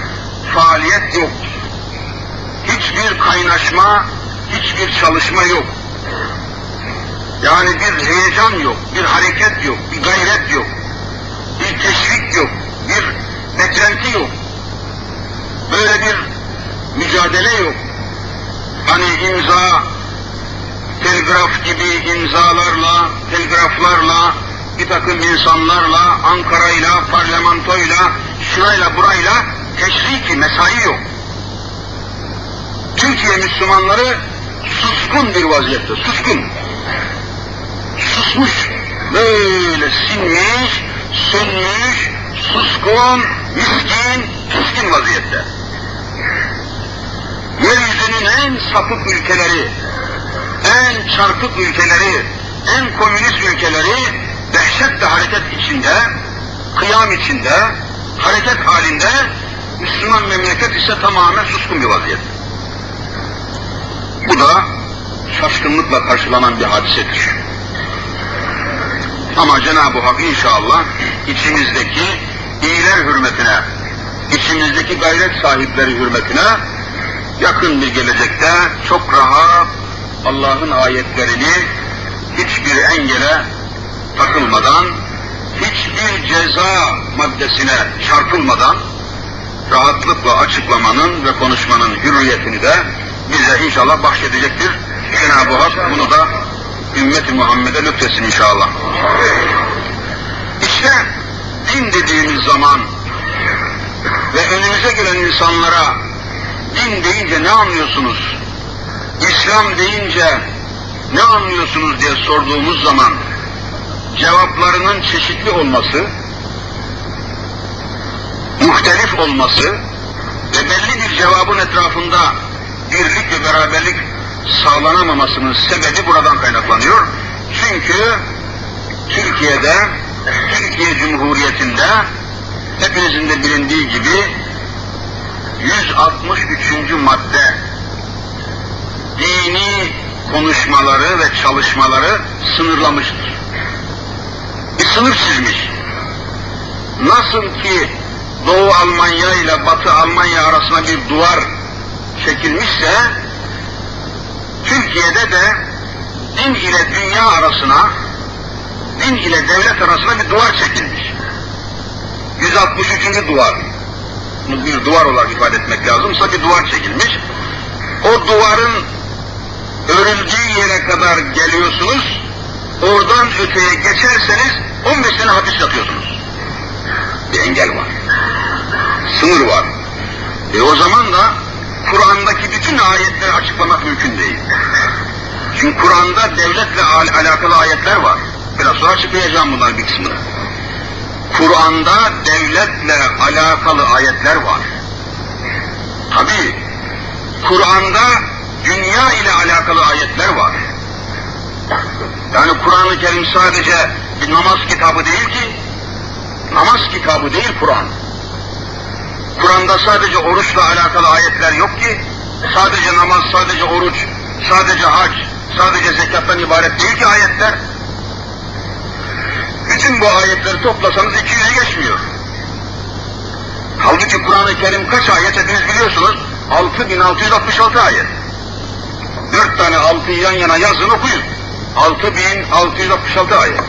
faaliyet 0.54 1.14
yok. 1.14 1.30
Hiçbir 2.66 3.18
kaynaşma, 3.18 4.06
hiçbir 4.50 5.00
çalışma 5.00 5.42
yok. 5.42 5.64
Yani 7.42 7.70
bir 7.80 8.04
heyecan 8.04 8.52
yok, 8.52 8.76
bir 8.94 9.04
hareket 9.04 9.64
yok, 9.64 9.78
bir 9.92 10.02
gayret 10.02 10.52
yok, 10.52 10.66
bir 11.60 11.78
teşvik 11.78 12.36
yok, 12.36 12.50
bir 12.88 13.04
beklenti 13.58 14.12
yok. 14.18 14.28
Böyle 15.72 16.00
bir 16.00 16.16
mücadele 16.96 17.54
yok. 17.54 17.74
Hani 18.86 19.06
imza, 19.28 19.82
telgraf 21.04 21.64
gibi 21.64 22.10
imzalarla, 22.10 23.08
telgraflarla, 23.30 24.34
bir 24.78 24.88
takım 24.88 25.20
insanlarla, 25.20 26.18
Ankara'yla, 26.24 27.04
parlamentoyla, 27.10 28.12
şurayla 28.54 28.96
burayla 28.96 29.32
teşriki 29.76 30.36
mesai 30.36 30.84
yok. 30.84 30.98
Türkiye 32.96 33.36
Müslümanları 33.36 34.18
suskun 34.80 35.34
bir 35.34 35.44
vaziyette, 35.44 35.96
suskun. 35.96 36.44
Susmuş, 37.98 38.70
böyle 39.14 39.90
sinmiş, 39.90 40.84
sönmüş, 41.12 42.10
suskun, 42.42 43.24
miskin, 43.54 44.26
miskin 44.58 44.90
vaziyette. 44.92 45.44
Yeryüzünün 47.62 48.26
en 48.42 48.72
sapık 48.72 49.06
ülkeleri, 49.12 49.70
en 50.64 51.16
çarpık 51.16 51.58
ülkeleri, 51.58 52.26
en 52.78 52.98
komünist 52.98 53.44
ülkeleri 53.52 53.96
dehşetle 54.52 55.06
hareket 55.06 55.42
içinde, 55.58 55.94
kıyam 56.76 57.12
içinde, 57.12 57.52
hareket 58.18 58.58
halinde, 58.66 59.10
Müslüman 59.80 60.28
memleket 60.28 60.76
ise 60.76 61.00
tamamen 61.00 61.44
suskun 61.44 61.80
bir 61.80 61.86
vaziyet. 61.86 62.35
Bu 64.28 64.40
da 64.40 64.64
şaşkınlıkla 65.40 66.06
karşılanan 66.06 66.60
bir 66.60 66.64
hadisedir. 66.64 67.30
Ama 69.36 69.60
Cenab-ı 69.60 69.98
Hak 69.98 70.20
inşallah 70.20 70.84
içimizdeki 71.28 72.04
iyiler 72.62 73.04
hürmetine, 73.04 73.60
içimizdeki 74.32 74.98
gayret 74.98 75.32
sahipleri 75.42 75.90
hürmetine 75.90 76.46
yakın 77.40 77.82
bir 77.82 77.94
gelecekte 77.94 78.50
çok 78.88 79.12
rahat 79.12 79.66
Allah'ın 80.24 80.70
ayetlerini 80.70 81.52
hiçbir 82.36 82.76
engele 82.76 83.44
takılmadan, 84.18 84.86
hiçbir 85.60 86.26
ceza 86.26 86.94
maddesine 87.16 87.76
çarpılmadan 88.08 88.76
rahatlıkla 89.70 90.36
açıklamanın 90.36 91.24
ve 91.24 91.32
konuşmanın 91.38 91.96
hürriyetini 91.96 92.62
de 92.62 92.74
bize 93.32 93.66
inşallah 93.66 94.02
bahşedecektir. 94.02 94.70
Cenab-ı 95.20 95.54
Hak 95.54 95.90
bunu 95.90 96.10
da 96.10 96.28
ümmeti 96.96 97.34
Muhammed'e 97.34 97.84
lütfetsin 97.84 98.22
inşallah. 98.22 98.68
İşte 100.62 100.90
din 101.72 101.92
dediğimiz 101.92 102.42
zaman 102.42 102.80
ve 104.34 104.56
önümüze 104.56 104.92
gelen 104.92 105.16
insanlara 105.16 105.94
din 106.76 107.04
deyince 107.04 107.42
ne 107.42 107.50
anlıyorsunuz? 107.50 108.36
İslam 109.20 109.78
deyince 109.78 110.40
ne 111.14 111.22
anlıyorsunuz 111.22 112.00
diye 112.00 112.10
sorduğumuz 112.26 112.84
zaman 112.84 113.12
cevaplarının 114.16 115.02
çeşitli 115.02 115.50
olması, 115.50 116.06
muhtelif 118.60 119.18
olması 119.18 119.72
ve 120.52 120.70
belli 120.70 121.00
bir 121.00 121.16
cevabın 121.16 121.58
etrafında 121.58 122.18
birlik 122.92 123.32
ve 123.32 123.44
beraberlik 123.44 123.96
sağlanamamasının 124.64 125.52
sebebi 125.52 126.06
buradan 126.06 126.40
kaynaklanıyor. 126.40 127.06
Çünkü 127.52 128.18
Türkiye'de, 129.08 129.74
Türkiye 130.54 130.98
Cumhuriyeti'nde 130.98 131.86
hepinizin 132.80 133.28
de 133.28 133.42
bilindiği 133.42 133.88
gibi 133.88 134.36
163. 135.60 136.92
madde 137.04 137.54
dini 139.18 139.92
konuşmaları 140.32 141.18
ve 141.18 141.34
çalışmaları 141.42 142.20
sınırlamıştır. 142.56 143.34
Bir 144.78 144.84
sınır 144.84 145.14
çizmiş. 145.14 145.68
Nasıl 147.02 147.62
ki 147.62 147.90
Doğu 148.46 148.70
Almanya 148.70 149.34
ile 149.34 149.66
Batı 149.66 149.92
Almanya 149.92 150.46
arasına 150.46 150.82
bir 150.82 151.08
duvar 151.08 151.55
çekilmişse, 152.24 152.92
Türkiye'de 154.64 155.30
de 155.32 155.56
din 156.36 156.54
ile 156.54 156.94
dünya 156.94 157.26
arasına, 157.28 157.90
din 159.00 159.16
ile 159.16 159.48
devlet 159.48 159.82
arasına 159.82 160.18
bir 160.18 160.30
duvar 160.30 160.52
çekilmiş. 160.52 161.12
163. 162.40 163.28
duvar. 163.28 163.54
Bunu 164.48 164.64
bir 164.64 164.84
duvar 164.84 165.04
olarak 165.04 165.32
ifade 165.32 165.56
etmek 165.56 165.86
lazımsa 165.86 166.32
bir 166.32 166.42
duvar 166.42 166.70
çekilmiş. 166.70 167.18
O 168.04 168.28
duvarın 168.28 168.84
örüldüğü 169.88 170.60
yere 170.60 170.86
kadar 170.86 171.18
geliyorsunuz, 171.18 172.20
oradan 172.82 173.28
öteye 173.42 173.74
geçerseniz 173.74 174.52
15 174.84 175.16
sene 175.16 175.30
hapis 175.30 175.60
yatıyorsunuz. 175.60 176.20
Bir 177.32 177.40
engel 177.40 177.76
var. 177.76 177.88
Sınır 179.20 179.46
var. 179.46 179.64
E 180.54 180.62
o 180.62 180.76
zaman 180.76 181.12
da 181.12 181.45
Kur'an'daki 181.90 182.50
bütün 182.52 182.78
ayetleri 182.78 183.32
açıklamak 183.32 183.84
mümkün 183.84 184.18
değil. 184.18 184.38
Çünkü 185.60 185.78
Kur'an'da 185.78 186.36
devletle 186.36 186.82
al 186.82 187.06
alakalı 187.20 187.56
ayetler 187.56 187.96
var. 187.96 188.18
Biraz 188.58 188.76
sonra 188.76 188.92
açıklayacağım 188.92 189.52
bunların 189.52 189.78
bir 189.78 189.86
kısmını. 189.86 190.16
Kur'an'da 191.38 192.12
devletle 192.26 192.94
alakalı 193.20 193.86
ayetler 193.86 194.36
var. 194.36 194.60
Tabi 196.14 196.56
Kur'an'da 197.48 198.22
dünya 198.64 199.12
ile 199.12 199.32
alakalı 199.32 199.86
ayetler 199.86 200.28
var. 200.28 200.52
Yani 202.34 202.52
Kur'an-ı 202.64 202.98
Kerim 202.98 203.26
sadece 203.26 203.90
bir 204.20 204.32
namaz 204.32 204.58
kitabı 204.68 205.04
değil 205.04 205.28
ki, 205.28 205.56
namaz 206.52 206.80
kitabı 206.92 207.32
değil 207.32 207.52
Kur'an. 207.60 207.86
Sadece 209.84 210.18
oruçla 210.18 210.68
alakalı 210.68 211.08
ayetler 211.08 211.52
yok 211.52 211.80
ki, 211.80 212.00
sadece 212.54 212.96
namaz, 212.96 213.22
sadece 213.32 213.64
oruç, 213.64 213.94
sadece 214.48 214.84
hac, 214.86 215.12
sadece 215.58 215.92
zekattan 215.92 216.38
ibaret 216.38 216.80
değil 216.80 216.96
ki 216.96 217.06
ayetler. 217.06 217.54
Bütün 219.70 220.00
bu 220.00 220.08
ayetleri 220.08 220.62
toplasanız 220.62 221.14
200'ü 221.14 221.64
geçmiyor. 221.64 221.98
Halbuki 223.78 224.22
Kur'an-ı 224.22 224.54
Kerim 224.54 224.90
kaç 224.90 225.10
ayet 225.10 225.36
hepiniz 225.36 225.68
biliyorsunuz? 225.68 226.18
6666 226.50 227.82
ayet. 227.82 228.06
Dört 229.32 229.58
tane 229.58 229.76
altıyı 229.76 230.18
yan 230.18 230.32
yana 230.32 230.56
yazın 230.56 230.88
okuyun. 230.88 231.22
6666 231.76 233.38
ayet. 233.38 233.60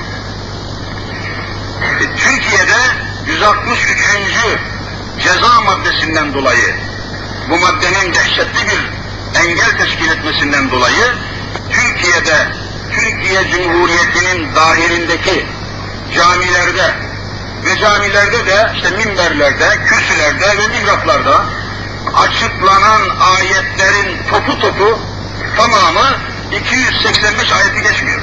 E, 2.02 2.16
Türkiye'de 2.16 2.78
163. 3.26 4.77
ceza 5.20 5.62
maddesinden 5.62 6.34
dolayı 6.34 6.76
bu 7.50 7.58
maddenin 7.58 8.14
dehşetli 8.14 8.68
bir 8.68 8.90
engel 9.40 9.78
teşkil 9.78 10.12
etmesinden 10.12 10.72
dolayı 10.72 11.14
Türkiye'de 11.72 12.48
Türkiye 12.92 13.48
Cumhuriyeti'nin 13.52 14.56
dahilindeki 14.56 15.46
camilerde 16.16 16.94
ve 17.66 17.80
camilerde 17.80 18.46
de 18.46 18.72
işte 18.76 18.90
minberlerde, 18.90 19.66
kürsülerde 19.86 20.58
ve 20.58 20.68
mihraplarda 20.68 21.46
açıklanan 22.16 23.02
ayetlerin 23.36 24.18
topu 24.30 24.60
topu 24.60 25.00
tamamı 25.58 26.18
285 26.52 27.52
ayeti 27.52 27.82
geçmiyor. 27.82 28.22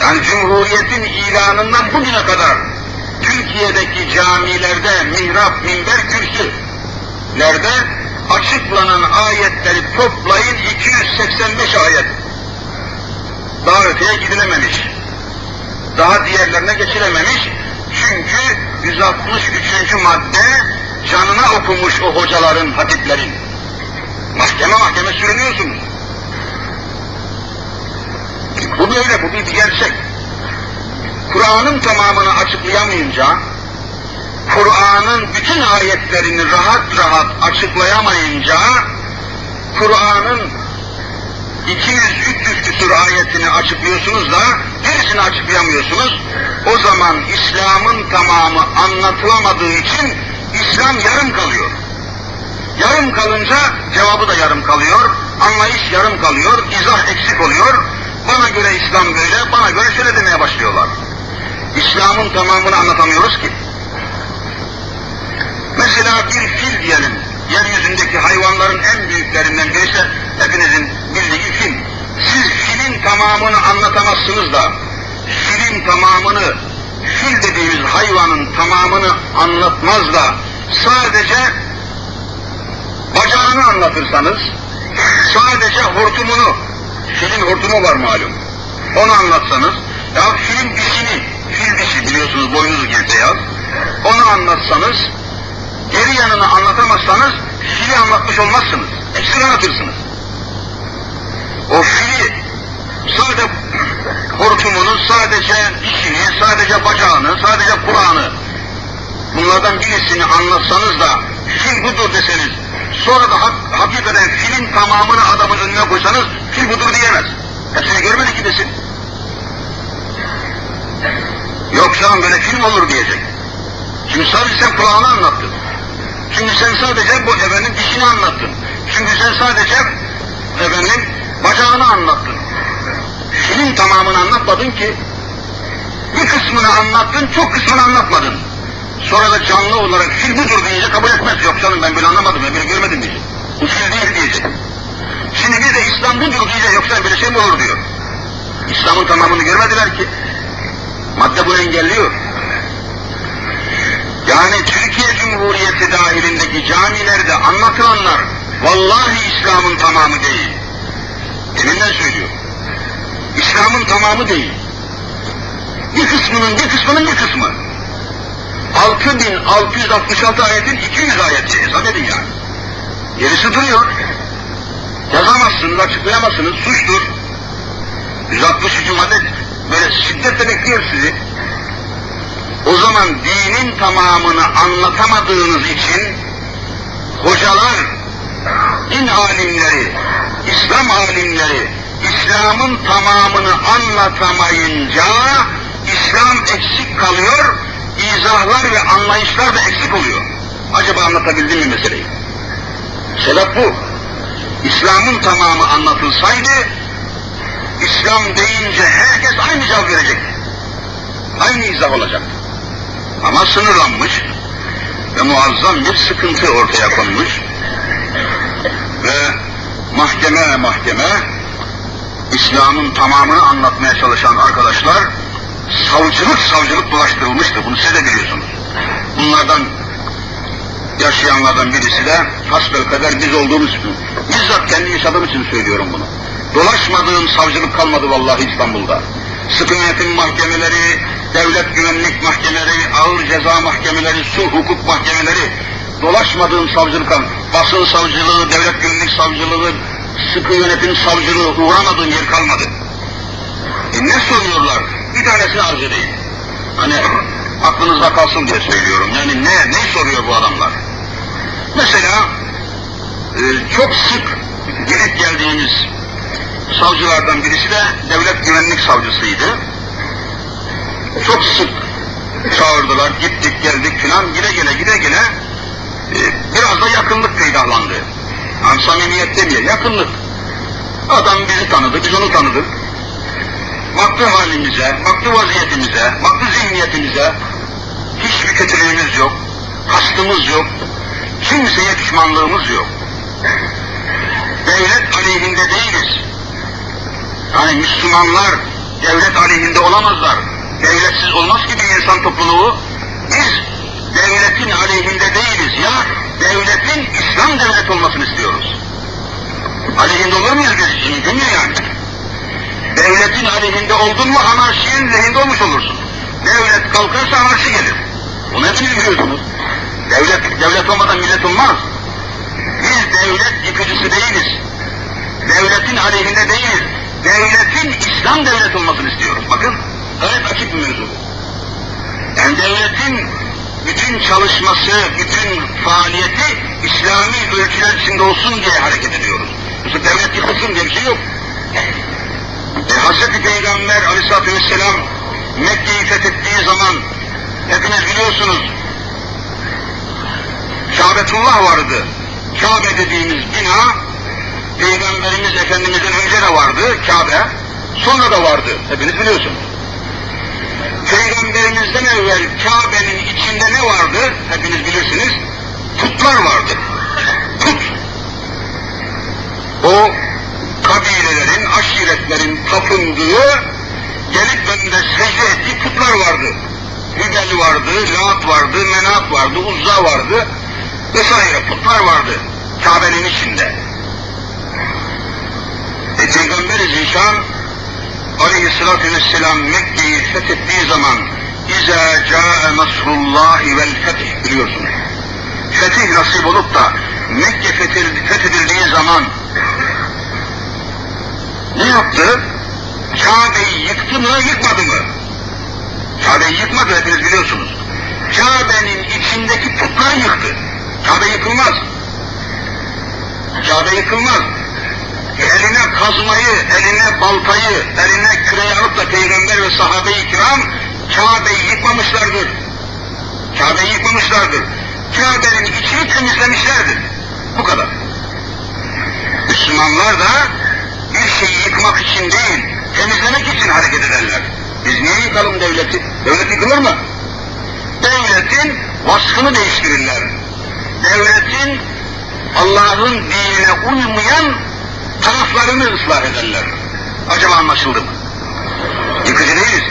Yani 0.00 0.22
Cumhuriyet'in 0.22 1.02
ilanından 1.02 1.92
bugüne 1.92 2.26
kadar 2.26 2.75
Türkiye'deki 3.22 4.14
camilerde 4.14 5.04
mihrap, 5.04 5.64
minber, 5.64 6.08
kürsülerde 6.08 7.68
açıklanan 8.30 9.02
ayetleri 9.02 9.96
toplayın 9.96 10.56
285 10.56 11.74
ayet. 11.74 12.06
Daha 13.66 13.84
öteye 13.84 14.16
gidilememiş. 14.16 14.82
Daha 15.98 16.26
diğerlerine 16.26 16.74
geçilememiş. 16.74 17.48
Çünkü 17.94 18.38
163. 18.84 19.94
madde 20.04 20.62
canına 21.10 21.52
okumuş 21.60 22.02
o 22.02 22.14
hocaların, 22.14 22.72
hatiplerin. 22.72 23.32
Mahkeme 24.36 24.76
mahkeme 24.76 25.12
sürünüyorsunuz. 25.12 25.78
Bu 28.78 28.90
böyle, 28.90 29.22
bu 29.22 29.32
bir 29.32 29.46
gerçek. 29.46 29.92
Kur'an'ın 31.36 31.80
tamamını 31.80 32.34
açıklayamayınca, 32.34 33.26
Kur'an'ın 34.54 35.34
bütün 35.34 35.60
ayetlerini 35.60 36.52
rahat 36.52 36.98
rahat 36.98 37.26
açıklayamayınca, 37.42 38.56
Kur'an'ın 39.78 40.40
200-300 41.66 42.62
küsur 42.62 42.90
ayetini 42.90 43.50
açıklıyorsunuz 43.50 44.32
da 44.32 44.38
gerisini 44.82 45.20
açıklayamıyorsunuz. 45.20 46.22
O 46.74 46.78
zaman 46.78 47.16
İslam'ın 47.24 48.10
tamamı 48.10 48.60
anlatılamadığı 48.60 49.72
için 49.72 50.14
İslam 50.54 50.98
yarım 50.98 51.32
kalıyor. 51.32 51.70
Yarım 52.80 53.12
kalınca 53.12 53.56
cevabı 53.94 54.28
da 54.28 54.34
yarım 54.34 54.64
kalıyor, 54.64 55.10
anlayış 55.40 55.92
yarım 55.92 56.20
kalıyor, 56.20 56.58
izah 56.80 57.08
eksik 57.08 57.40
oluyor. 57.40 57.84
Bana 58.28 58.48
göre 58.48 58.76
İslam 58.76 59.06
böyle, 59.06 59.52
bana 59.52 59.70
göre 59.70 59.96
şöyle 59.96 60.16
demeye 60.16 60.40
başlıyorlar. 60.40 60.88
İslam'ın 61.76 62.28
tamamını 62.34 62.76
anlatamıyoruz 62.76 63.38
ki. 63.38 63.52
Mesela 65.78 66.26
bir 66.26 66.48
fil 66.48 66.82
diyelim, 66.82 67.12
yeryüzündeki 67.50 68.18
hayvanların 68.18 68.82
en 68.82 69.08
büyüklerinden 69.08 69.68
birisi 69.68 70.04
hepinizin 70.38 70.90
bildiği 71.14 71.52
fil. 71.52 71.74
Siz 72.20 72.50
filin 72.50 73.02
tamamını 73.02 73.56
anlatamazsınız 73.62 74.52
da, 74.52 74.72
filin 75.26 75.86
tamamını, 75.86 76.54
fil 77.06 77.42
dediğimiz 77.42 77.84
hayvanın 77.84 78.54
tamamını 78.56 79.12
anlatmaz 79.36 80.12
da, 80.12 80.34
sadece 80.84 81.36
bacağını 83.16 83.66
anlatırsanız, 83.66 84.38
sadece 85.34 85.82
hortumunu, 85.82 86.56
filin 87.20 87.46
hortumu 87.46 87.82
var 87.82 87.96
malum, 87.96 88.32
onu 88.96 89.12
anlatsanız, 89.12 89.74
ya 90.16 90.22
filin 90.36 90.76
dişini, 90.76 91.35
fil 91.52 91.78
dişi 91.78 92.06
biliyorsunuz 92.06 92.54
boynuzu 92.54 92.86
gibi 92.86 93.08
beyaz, 93.08 93.36
onu 94.04 94.30
anlatsanız, 94.30 94.96
geri 95.90 96.16
yanını 96.16 96.48
anlatamazsanız, 96.48 97.32
fili 97.60 97.96
anlatmış 97.96 98.38
olmazsınız, 98.38 98.88
eksik 99.14 99.44
anlatırsınız. 99.44 99.94
O 101.70 101.82
fili, 101.82 102.44
sadece 103.18 103.42
hortumunu, 104.38 104.98
sadece 105.08 105.54
dişini, 105.82 106.40
sadece 106.40 106.84
bacağını, 106.84 107.38
sadece 107.46 107.70
Kur'an'ı, 107.86 108.32
bunlardan 109.36 109.80
birisini 109.80 110.24
anlatsanız 110.24 111.00
da, 111.00 111.20
fil 111.58 111.82
budur 111.84 112.12
deseniz, 112.12 112.50
sonra 113.04 113.30
da 113.30 113.40
hak, 113.40 113.54
hakikaten 113.80 114.30
filin 114.30 114.72
tamamını 114.72 115.28
adamın 115.28 115.58
önüne 115.58 115.88
koysanız, 115.88 116.24
fil 116.52 116.68
budur 116.68 116.94
diyemez. 116.94 117.24
Hepsini 117.74 118.02
görmedik 118.02 118.36
ki 118.36 118.44
desin. 118.44 118.85
İslam 122.16 122.22
böyle 122.22 122.40
film 122.40 122.64
olur 122.64 122.88
diyecek. 122.88 123.20
Çünkü 124.12 124.26
sadece 124.30 124.54
sen 124.56 124.76
kulağını 124.76 125.08
anlattın. 125.08 125.50
Çünkü 126.32 126.54
sen 126.54 126.74
sadece 126.74 127.26
bu 127.26 127.36
efendim 127.36 127.72
dişini 127.78 128.04
anlattın. 128.04 128.50
Çünkü 128.92 129.12
sen 129.18 129.32
sadece 129.32 129.74
efendim 130.60 131.14
bacağını 131.44 131.92
anlattın. 131.92 132.36
Film 133.32 133.74
tamamını 133.74 134.18
anlatmadın 134.18 134.70
ki. 134.70 134.94
Bir 136.16 136.28
kısmını 136.28 136.68
anlattın, 136.78 137.26
çok 137.26 137.54
kısmını 137.54 137.82
anlatmadın. 137.82 138.34
Sonra 139.02 139.32
da 139.32 139.44
canlı 139.44 139.78
olarak 139.78 140.10
film 140.10 140.38
budur 140.38 140.64
deyince 140.64 140.90
kabul 140.90 141.08
etmez. 141.08 141.44
Yok 141.44 141.60
canım 141.62 141.78
ben 141.82 141.96
böyle 141.96 142.06
anlamadım, 142.06 142.42
ben 142.46 142.54
böyle 142.54 142.64
görmedim 142.64 143.02
diyecek. 143.02 143.22
Bu 143.60 143.66
film 143.66 143.92
değil 143.92 144.14
diyecek. 144.14 144.46
Şimdi 145.34 145.56
bir 145.56 145.74
de 145.74 145.86
İslam 145.86 146.20
budur 146.20 146.48
diyecek, 146.52 146.74
yoksa 146.74 147.04
böyle 147.04 147.16
şey 147.16 147.30
mi 147.30 147.38
olur 147.38 147.58
diyor. 147.58 147.78
İslam'ın 148.70 149.06
tamamını 149.06 149.42
görmediler 149.42 149.96
ki. 149.96 150.08
Madde 151.18 151.46
bunu 151.46 151.58
engelliyor. 151.58 152.12
Yani 154.28 154.64
Türkiye 154.66 155.16
Cumhuriyeti 155.16 155.92
dahilindeki 155.92 156.66
camilerde 156.66 157.34
anlatılanlar 157.34 158.20
vallahi 158.62 159.18
İslam'ın 159.28 159.76
tamamı 159.76 160.22
değil. 160.22 160.50
Deminden 161.58 161.92
söylüyor. 161.92 162.28
İslam'ın 163.36 163.84
tamamı 163.84 164.28
değil. 164.28 164.52
Bir 165.96 166.06
kısmının 166.06 166.56
bir 166.56 166.68
kısmının 166.68 167.06
bir 167.06 167.16
kısmı. 167.16 167.52
6666 168.74 170.44
ayetin 170.44 170.76
200 170.76 171.20
ayeti 171.20 171.62
hesap 171.62 171.86
edin 171.86 172.04
yani. 172.04 172.28
Gerisi 173.18 173.54
duruyor. 173.54 173.86
Yazamazsınız, 175.14 175.80
açıklayamazsınız, 175.80 176.54
suçtur. 176.54 177.02
163 178.32 178.90
madde 178.90 179.35
böyle 179.70 179.92
şiddetle 179.92 180.48
bekliyor 180.48 180.82
sizi. 180.90 181.14
O 182.66 182.76
zaman 182.76 183.08
dinin 183.08 183.78
tamamını 183.78 184.44
anlatamadığınız 184.46 185.70
için 185.70 186.16
hocalar, 187.22 187.76
din 188.90 189.06
alimleri, 189.06 189.92
İslam 190.46 190.90
alimleri 190.90 191.68
İslam'ın 192.02 192.78
tamamını 192.84 193.52
anlatamayınca 193.52 195.04
İslam 195.86 196.38
eksik 196.38 197.00
kalıyor, 197.00 197.54
izahlar 197.98 198.72
ve 198.72 198.80
anlayışlar 198.80 199.54
da 199.56 199.60
eksik 199.60 199.94
oluyor. 199.94 200.22
Acaba 200.74 201.00
anlatabildim 201.00 201.58
mi 201.58 201.66
meseleyi? 201.66 202.06
Sebep 203.26 203.56
bu. 203.56 203.72
İslam'ın 204.68 205.20
tamamı 205.20 205.68
anlatılsaydı, 205.68 206.68
İslam 207.82 208.22
deyince 208.36 208.82
herkes 208.82 209.32
aynı 209.50 209.66
cevap 209.66 209.88
verecek. 209.90 210.16
Aynı 211.40 211.64
izah 211.64 211.92
olacak. 211.92 212.22
Ama 213.24 213.46
sınırlanmış 213.46 214.22
ve 215.16 215.22
muazzam 215.22 215.84
bir 215.84 215.96
sıkıntı 215.96 216.52
ortaya 216.52 216.88
konmuş 216.96 217.40
ve 219.04 219.34
mahkeme 219.96 220.56
mahkeme 220.56 221.06
İslam'ın 222.32 222.94
tamamını 222.94 223.42
anlatmaya 223.42 223.94
çalışan 223.94 224.36
arkadaşlar 224.36 225.08
savcılık 225.90 226.38
savcılık 226.38 226.92
bulaştırılmıştır. 226.92 227.64
Bunu 227.64 227.76
siz 227.76 227.94
de 227.94 228.04
biliyorsunuz. 228.04 228.46
Bunlardan 229.18 229.62
yaşayanlardan 231.00 231.72
birisi 231.72 232.06
de 232.06 232.16
hasbelkader 232.50 233.20
biz 233.20 233.34
olduğumuz 233.34 233.68
için, 233.68 233.96
bizzat 234.28 234.66
kendi 234.66 234.90
yaşadığım 234.90 235.24
için 235.24 235.44
söylüyorum 235.50 235.88
bunu. 235.92 236.06
Dolaşmadığım 236.56 237.28
savcılık 237.28 237.76
kalmadı 237.76 238.10
vallahi 238.10 238.50
İstanbul'da. 238.50 239.02
Sıkı 239.58 239.74
yönetim 239.74 240.14
mahkemeleri, 240.14 241.00
devlet 241.34 241.76
güvenlik 241.76 242.22
mahkemeleri, 242.22 242.94
ağır 243.00 243.26
ceza 243.26 243.60
mahkemeleri, 243.60 244.24
su 244.24 244.42
hukuk 244.42 244.86
mahkemeleri, 244.86 245.50
dolaşmadığım 246.02 246.68
savcılık 246.68 247.08
kalmadı. 247.08 247.30
Basın 247.54 247.84
savcılığı, 247.84 248.50
devlet 248.50 248.82
güvenlik 248.82 249.10
savcılığı, 249.10 249.72
sıkı 250.34 250.54
yönetim 250.54 250.96
savcılığı 250.96 251.48
uğramadığım 251.48 252.10
yer 252.10 252.26
kalmadı. 252.26 252.64
E 253.94 254.04
ne 254.04 254.12
soruyorlar? 254.12 254.82
Bir 255.14 255.24
tanesini 255.24 255.62
arz 255.62 255.82
edeyim. 255.82 256.10
Hani 256.76 256.94
aklınızda 257.64 258.12
kalsın 258.12 258.46
diye 258.46 258.60
söylüyorum. 258.60 259.10
Yani 259.14 259.44
ne, 259.44 259.70
ne 259.70 259.92
soruyor 259.94 260.26
bu 260.28 260.34
adamlar? 260.34 260.70
Mesela 261.76 262.28
e, 263.36 263.42
çok 263.76 263.94
sık 263.94 264.38
gelip 264.88 265.18
geldiğimiz 265.18 265.95
savcılardan 266.72 267.44
birisi 267.44 267.70
de 267.70 267.82
devlet 268.10 268.46
güvenlik 268.46 268.80
savcısıydı. 268.80 269.58
Çok 271.26 271.44
sık 271.44 271.70
çağırdılar, 272.58 273.10
gittik 273.20 273.62
geldik 273.62 273.98
filan, 273.98 274.34
gide 274.34 274.52
gele 274.52 274.72
gide 274.72 274.98
gele 274.98 275.20
e, 276.14 276.20
biraz 276.54 276.80
da 276.80 276.88
yakınlık 276.88 277.38
peydahlandı. 277.38 278.04
Yani 278.64 278.82
samimiyet 278.82 279.36
demiyor, 279.36 279.62
yakınlık. 279.62 280.08
Adam 281.08 281.38
bizi 281.48 281.68
tanıdı, 281.68 282.02
biz 282.02 282.14
onu 282.14 282.32
tanıdık. 282.32 282.66
Baktı 283.96 284.26
halimize, 284.26 284.98
baktı 285.04 285.32
vaziyetimize, 285.32 286.14
baktı 286.24 286.46
zihniyetimize. 286.52 287.34
Hiçbir 288.18 288.54
kötülüğümüz 288.54 289.18
yok, 289.18 289.32
kastımız 289.88 290.48
yok, 290.48 290.66
kimseye 291.42 291.94
pişmanlığımız 291.94 292.70
yok. 292.70 292.86
Devlet 294.66 295.16
aleyhinde 295.16 295.70
değiliz. 295.70 296.25
Yani 297.54 297.74
Müslümanlar 297.74 298.54
devlet 299.02 299.36
aleyhinde 299.36 299.80
olamazlar. 299.80 300.36
Devletsiz 300.82 301.34
olmaz 301.34 301.66
ki 301.66 301.74
bir 301.78 302.02
insan 302.02 302.22
topluluğu. 302.22 302.76
Biz 303.28 303.52
devletin 304.16 304.70
aleyhinde 304.70 305.34
değiliz 305.34 305.78
ya 305.82 305.92
devletin 306.40 307.08
İslam 307.12 307.58
devlet 307.58 307.90
olmasını 307.90 308.24
istiyoruz. 308.24 308.76
Aleyhinde 309.98 310.34
olur 310.34 310.52
muyuz 310.52 310.72
biz? 310.78 311.10
Mümkün 311.10 311.36
mü 311.36 311.42
yani? 311.54 311.74
Devletin 312.96 313.44
aleyhinde 313.44 313.94
oldun 313.94 314.28
mu 314.28 314.38
anarşinin 314.54 315.12
lehinde 315.12 315.38
olmuş 315.38 315.62
olursun. 315.62 315.96
Devlet 316.46 316.92
kalkarsa 316.92 317.36
anarşi 317.36 317.72
gelir. 317.72 317.94
Bunu 318.54 318.66
hepiniz 318.66 318.96
biliyorsunuz. 318.96 319.40
Devlet, 320.10 320.60
devlet 320.60 320.90
olmadan 320.90 321.18
millet 321.18 321.44
olmaz. 321.44 321.76
Biz 322.82 323.18
devlet 323.20 323.66
yıkıcısı 323.66 324.10
değiliz. 324.10 324.48
Devletin 325.48 325.96
aleyhinde 325.96 326.48
değiliz. 326.48 326.82
Devletin 327.26 328.10
İslam 328.10 328.46
devlet 328.46 328.76
olmasını 328.76 329.08
istiyoruz. 329.08 329.44
Bakın 329.50 329.74
gayet 330.20 330.52
açık 330.52 330.72
bir 330.72 330.78
mevzu. 330.78 331.08
Yani 332.36 332.56
devletin 332.56 333.26
bütün 333.86 334.18
çalışması, 334.18 334.92
bütün 335.18 335.66
faaliyeti 335.84 336.58
İslami 336.84 337.62
ölçüler 337.62 337.94
içinde 338.02 338.22
olsun 338.22 338.54
diye 338.62 338.78
hareket 338.78 339.14
ediyoruz. 339.14 339.48
Yoksa 339.84 339.98
devlet 340.04 340.36
yıkılsın 340.36 340.74
diye 340.74 340.84
bir 340.84 340.90
şey 340.90 341.04
yok. 341.04 341.18
E, 341.74 342.94
Hz. 342.94 343.42
Peygamber 343.42 344.02
aleyhissalatü 344.02 344.52
vesselam 344.52 344.94
Mekke'yi 345.58 346.06
fethettiği 346.06 346.64
zaman 346.66 346.94
hepiniz 347.68 348.06
biliyorsunuz 348.06 348.62
Kâbetullah 350.98 351.64
vardı. 351.64 352.06
Kabe 352.60 352.98
dediğimiz 352.98 353.34
bina 353.34 354.06
Peygamberimiz 354.78 355.54
Efendimiz'in 355.62 356.12
önce 356.26 356.42
de 356.42 356.54
vardı 356.54 356.80
Kabe, 357.06 357.48
sonra 358.04 358.30
da 358.30 358.42
vardı. 358.42 358.78
Hepiniz 358.88 359.18
biliyorsunuz. 359.18 359.58
Peygamberimizden 361.10 362.04
evvel 362.04 362.42
Kabe'nin 362.64 363.18
içinde 363.18 363.72
ne 363.72 363.82
vardı? 363.84 364.34
Hepiniz 364.50 364.86
bilirsiniz. 364.86 365.32
Putlar 366.00 366.34
vardı. 366.34 366.72
Put. 367.60 367.92
O 369.84 370.10
kabilelerin, 370.82 371.66
aşiretlerin 371.78 372.60
tapındığı, 372.70 373.64
gelip 374.32 374.68
önünde 374.68 374.96
secde 374.96 375.46
ettiği 375.52 375.78
putlar 375.78 376.12
vardı. 376.12 376.54
Hübel 377.16 377.58
vardı, 377.58 377.90
Lat 378.14 378.48
vardı, 378.48 378.76
Menat 378.86 379.32
vardı, 379.32 379.58
Uzza 379.58 380.04
vardı 380.04 380.46
vesaire 381.14 381.66
putlar 381.68 382.00
vardı 382.00 382.40
Kabe'nin 382.84 383.24
içinde. 383.24 383.85
E, 386.22 386.30
Peygamber-i 386.30 386.94
Zişan 386.94 387.44
aleyhissalatü 388.40 389.12
vesselam 389.14 389.58
Mekke'yi 389.58 390.18
fethettiği 390.32 390.88
zaman 390.88 391.18
İzâ 391.68 392.26
câe 392.26 392.76
nasrullâhi 392.76 393.76
vel 393.76 394.04
fetih 394.04 394.44
biliyorsunuz. 394.44 394.90
Fetih 395.70 396.10
nasip 396.18 396.46
olup 396.46 396.74
da 396.74 396.92
Mekke 397.30 397.72
fethedildiği 398.28 398.88
zaman 398.94 399.24
ne 401.76 401.88
yaptı? 401.88 402.40
Kabe'yi 403.24 403.88
yıktı 403.88 404.20
mı, 404.20 404.28
yıkmadı 404.48 404.82
mı? 404.82 405.06
Kabe'yi 406.26 406.60
yıkmadı 406.60 406.96
hepiniz 406.96 407.18
biliyorsunuz. 407.18 407.74
Kabe'nin 408.36 409.02
içindeki 409.04 409.74
putları 409.76 410.18
yıktı. 410.18 410.56
Kabe 411.06 411.26
yıkılmaz. 411.26 411.74
Kabe 413.68 413.96
yıkılmaz. 413.96 414.42
Eline 415.38 415.92
kazmayı, 415.94 416.54
eline 416.76 417.20
baltayı, 417.20 417.84
eline 417.98 418.44
küreği 418.44 418.74
alıp 418.74 418.96
da 418.96 419.08
Peygamber 419.08 419.62
ve 419.62 419.70
sahabe-i 419.70 420.28
kiram 420.30 420.60
Kabe'yi 421.16 421.70
yıkmamışlardır. 421.70 422.48
Kabe'yi 423.58 423.92
yıkmamışlardır. 423.92 424.64
Kabe'nin 425.16 425.64
içini 425.64 426.08
temizlemişlerdir. 426.08 426.98
Bu 427.58 427.64
kadar. 427.64 427.88
Müslümanlar 429.48 430.20
da 430.20 430.26
bir 431.14 431.28
şeyi 431.28 431.58
yıkmak 431.66 432.00
için 432.00 432.30
değil, 432.30 432.64
temizlemek 432.96 433.54
için 433.54 433.68
hareket 433.68 434.04
ederler. 434.04 434.42
Biz 434.84 435.00
niye 435.00 435.20
yıkalım 435.20 435.60
devleti? 435.60 436.02
Devlet 436.24 436.50
yıkılır 436.50 436.78
mı? 436.78 436.96
Devletin 438.02 438.78
vasfını 439.06 439.54
değiştirirler. 439.54 440.22
Devletin 441.04 441.80
Allah'ın 442.56 443.12
dinine 443.12 443.72
uymayan 443.86 444.65
taraflarını 445.22 445.94
ıslah 445.94 446.22
ederler. 446.22 446.64
Acaba 447.30 447.54
anlaşıldı 447.54 448.02
mı? 448.02 448.10
Yıkıcı 449.26 449.56
değiliz. 449.56 449.84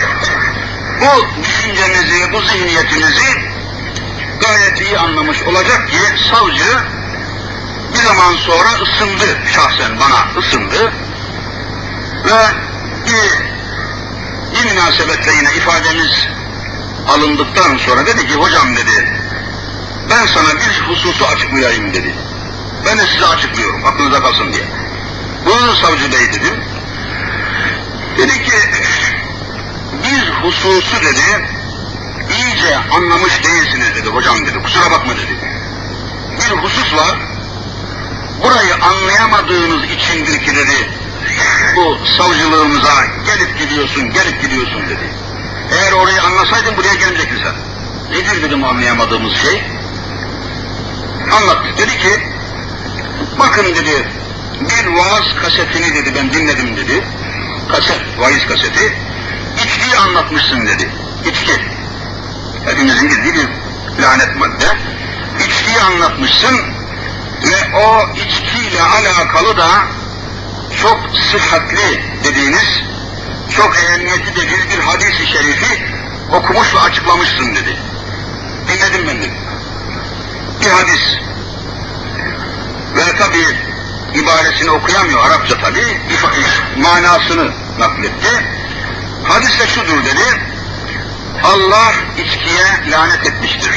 Bu 1.01 1.43
düşüncemizi, 1.43 2.33
bu 2.33 2.41
zihniyetimizi 2.41 3.55
gayet 4.41 4.81
iyi 4.81 4.99
anlamış 4.99 5.43
olacak 5.43 5.89
ki 5.89 5.97
savcı 6.31 6.83
bir 7.93 7.99
zaman 7.99 8.35
sonra 8.35 8.69
ısındı 8.69 9.37
şahsen 9.55 9.99
bana 9.99 10.39
ısındı 10.39 10.93
ve 12.25 12.39
bir, 13.05 13.31
bir 14.55 14.71
münasebetle 14.71 15.31
yine 15.31 15.55
ifademiz 15.55 16.27
alındıktan 17.07 17.77
sonra 17.77 18.05
dedi 18.05 18.27
ki 18.27 18.33
hocam 18.33 18.75
dedi 18.75 19.15
ben 20.09 20.25
sana 20.25 20.59
bir 20.59 20.81
hususu 20.87 21.25
açıklayayım 21.25 21.93
dedi. 21.93 22.15
Ben 22.85 22.97
de 22.97 23.07
size 23.07 23.25
açıklıyorum 23.25 23.85
aklınıza 23.85 24.19
kalsın 24.21 24.53
diye. 24.53 24.65
Buyurun 25.45 25.75
savcı 25.75 26.11
bey 26.11 26.33
dedim. 26.33 26.63
Dedi 28.17 28.43
ki 28.43 28.57
bir 30.03 30.29
hususu 30.29 31.03
dedi 31.03 31.47
iyice 32.37 32.77
anlamış 32.77 33.43
değilsiniz 33.43 33.95
dedi 33.95 34.09
hocam 34.09 34.45
dedi 34.45 34.61
kusura 34.63 34.91
bakma 34.91 35.13
dedi. 35.17 35.39
Bir 36.37 36.57
husus 36.57 36.93
var 36.93 37.15
burayı 38.43 38.75
anlayamadığınız 38.75 39.83
içindir 39.83 40.45
ki 40.45 40.55
dedi 40.55 40.89
bu 41.75 41.97
savcılığımıza 42.17 43.05
gelip 43.25 43.59
gidiyorsun 43.59 44.13
gelip 44.13 44.41
gidiyorsun 44.41 44.81
dedi. 44.89 45.09
Eğer 45.71 45.91
orayı 45.91 46.21
anlasaydın 46.21 46.77
buraya 46.77 46.93
gelmeyecektin 46.93 47.37
sen. 47.43 47.55
Nedir 48.11 48.43
dedim 48.43 48.63
anlayamadığımız 48.63 49.33
şey? 49.33 49.63
Anlattı. 51.31 51.77
Dedi 51.77 51.97
ki 51.97 52.21
bakın 53.39 53.75
dedi 53.75 54.07
bir 54.61 54.85
vaaz 54.87 55.35
kasetini 55.41 55.95
dedi 55.95 56.15
ben 56.15 56.33
dinledim 56.33 56.77
dedi. 56.77 57.03
Kaset, 57.71 58.01
vaiz 58.19 58.47
kaseti. 58.47 58.93
İçkiyi 59.65 59.97
anlatmışsın 59.97 60.67
dedi. 60.67 60.89
İçki. 61.25 61.61
Hepimizin 62.65 63.09
bildiği 63.09 63.33
bir 63.33 63.49
lanet 64.03 64.35
madde. 64.35 64.77
İçkiyi 65.47 65.81
anlatmışsın 65.81 66.59
ve 67.43 67.77
o 67.77 68.09
içkiyle 68.15 68.81
alakalı 68.81 69.57
da 69.57 69.67
çok 70.81 70.99
sıhhatli 71.31 72.03
dediğiniz, 72.23 72.83
çok 73.49 73.77
ehemmiyetli 73.77 74.35
dediğiniz 74.35 74.69
bir 74.69 74.79
hadis-i 74.79 75.27
şerifi 75.27 75.85
okumuş 76.31 76.75
ve 76.75 76.79
açıklamışsın 76.79 77.55
dedi. 77.55 77.77
Dinledim 78.67 79.07
ben 79.07 79.17
dedi. 79.21 79.33
Bir 80.61 80.69
hadis. 80.69 81.01
Ve 82.95 83.17
tabi 83.17 83.64
ibaresini 84.15 84.71
okuyamıyor 84.71 85.25
Arapça 85.25 85.57
tabi, 85.57 86.01
manasını 86.77 87.51
nakletti. 87.79 88.45
Hadis 89.23 89.59
de 89.59 89.67
şudur 89.67 90.05
dedi, 90.05 90.41
Allah 91.43 91.93
içkiye 92.17 92.91
lanet 92.91 93.27
etmiştir. 93.27 93.71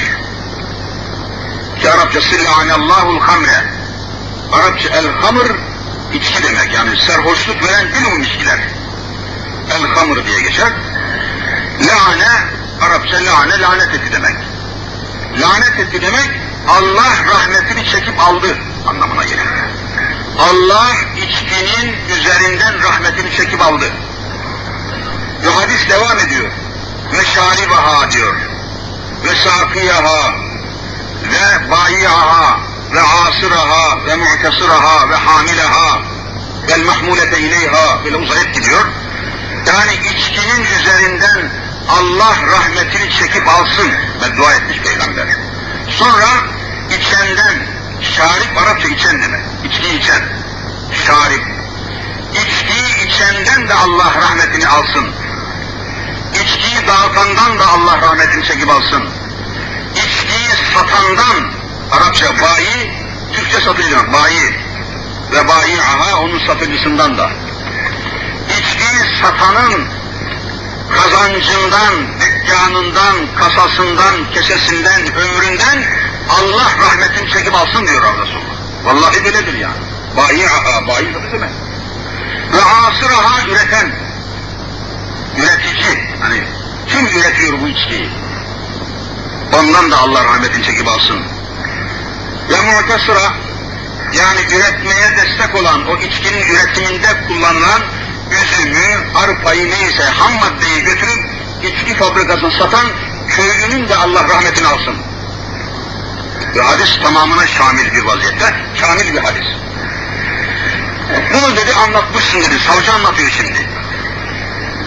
Ki 1.81 1.91
Arapçası 1.91 2.37
la'anallahul 2.45 3.21
hamre. 3.21 3.65
Arapça 4.53 4.89
el 4.89 5.07
hamr 5.13 5.47
içki 6.15 6.43
demek 6.43 6.75
yani 6.75 6.97
serhoşluk 6.97 7.65
veren 7.65 7.93
bilumum 7.93 8.23
içkiler. 8.23 8.59
El 9.71 9.87
hamr 9.87 10.27
diye 10.27 10.41
geçer. 10.41 10.73
La'ane, 11.81 12.29
Arapça 12.81 13.17
la'ane 13.17 13.61
lanet 13.61 13.95
etti 13.95 14.13
demek. 14.13 14.37
Lanet 15.41 15.81
etti 15.81 16.03
demek 16.03 16.31
Allah 16.69 17.35
rahmetini 17.35 17.85
çekip 17.85 18.21
aldı 18.21 18.59
anlamına 18.87 19.25
gelir. 19.25 19.47
Allah 20.39 20.95
içkinin 21.17 21.97
üzerinden 22.09 22.83
rahmetini 22.83 23.37
çekip 23.37 23.61
aldı. 23.61 23.93
Ve 25.45 25.51
hadis 25.51 25.89
devam 25.89 26.19
ediyor. 26.19 26.51
Ve 27.13 27.25
şaribaha 27.25 28.11
diyor. 28.11 28.37
Ve 29.25 29.37
sakiyaha 29.37 30.35
ve 31.23 31.71
bayiaha 31.71 32.61
ve 32.93 33.01
asıraha 33.01 34.07
ve 34.07 34.17
mu'tasıraha 34.17 35.09
ve 35.09 35.15
hamileha 35.15 36.03
ve 36.69 36.77
mahmulete 36.77 37.39
ileyha 37.39 38.05
böyle 38.05 38.17
uzayıp 38.17 38.55
gidiyor. 38.55 38.87
Yani 39.67 39.93
içkinin 39.95 40.65
üzerinden 40.81 41.51
Allah 41.89 42.37
rahmetini 42.47 43.11
çekip 43.11 43.49
alsın 43.49 43.91
ve 44.23 44.37
dua 44.37 44.55
etmiş 44.55 44.81
peygamber. 44.81 45.27
Sonra 45.89 46.27
içenden, 46.99 47.67
şarip 48.01 48.59
Arapça 48.59 48.89
içen 48.89 49.23
demek, 49.23 49.41
içki 49.65 49.97
içen, 49.97 50.23
şarip. 51.07 51.43
İçkiyi 52.33 53.07
içenden 53.07 53.69
de 53.69 53.75
Allah 53.75 54.15
rahmetini 54.15 54.69
alsın. 54.69 55.11
İçkiyi 56.35 56.87
dağıtandan 56.87 57.59
da 57.59 57.69
Allah 57.69 58.01
rahmetini 58.03 58.45
çekip 58.45 58.71
alsın. 58.71 59.09
İçkiyi 59.95 60.51
satandan, 60.75 61.53
Arapça 61.93 62.27
bayi, 62.27 62.93
Türkçe 63.33 63.61
satıcı 63.61 64.13
bayi. 64.13 64.69
Ve 65.33 65.49
bayi 65.49 65.83
aha 65.83 66.21
onun 66.21 66.47
satıcısından 66.47 67.19
da. 67.19 67.31
İçkiyi 68.59 69.21
satanın 69.23 69.89
kazancından, 70.91 71.95
dükkanından, 72.21 73.35
kasasından, 73.39 74.31
kesesinden, 74.33 75.15
ömründen 75.15 76.08
Allah 76.29 76.71
rahmetini 76.81 77.31
çekip 77.31 77.55
alsın 77.55 77.87
diyor 77.87 78.03
Resulullah. 78.03 78.59
Vallahi 78.85 79.25
böyledir 79.25 79.55
yani. 79.55 79.77
Bayi 80.17 80.47
bayi 80.89 81.13
tabi 81.13 81.33
demek. 81.33 81.51
Ve 82.53 82.65
asıraha 82.65 83.49
üreten, 83.49 83.93
üretici, 85.37 86.09
hani 86.21 86.43
kim 86.89 87.07
üretiyor 87.07 87.61
bu 87.61 87.69
içkiyi? 87.69 88.11
Ondan 89.59 89.91
da 89.91 89.99
Allah 89.99 90.25
rahmetini 90.25 90.65
çekip 90.65 90.89
alsın. 90.89 91.23
Ve 92.51 92.57
muhtasıra, 92.61 93.33
yani 94.13 94.41
üretmeye 94.41 95.17
destek 95.17 95.55
olan, 95.55 95.89
o 95.89 95.97
içkinin 95.97 96.43
üretiminde 96.43 97.27
kullanılan 97.29 97.83
üzümü, 98.31 99.13
arpayı 99.15 99.71
neyse 99.71 100.05
ham 100.05 100.33
maddeyi 100.33 100.83
götürüp 100.85 101.25
içki 101.63 101.95
fabrikasını 101.95 102.51
satan 102.51 102.87
köylünün 103.29 103.89
de 103.89 103.97
Allah 103.97 104.29
rahmetini 104.29 104.67
alsın. 104.67 104.95
Ve 106.57 106.63
hadis 106.63 107.01
tamamına 107.03 107.47
şamil 107.47 107.93
bir 107.93 108.03
vaziyette, 108.03 108.55
şamil 108.75 109.15
bir 109.15 109.19
hadis. 109.19 109.47
Bunu 111.33 111.57
dedi 111.57 111.75
anlatmışsın 111.75 112.41
dedi, 112.41 112.59
savcı 112.59 112.93
anlatıyor 112.93 113.31
şimdi. 113.31 113.69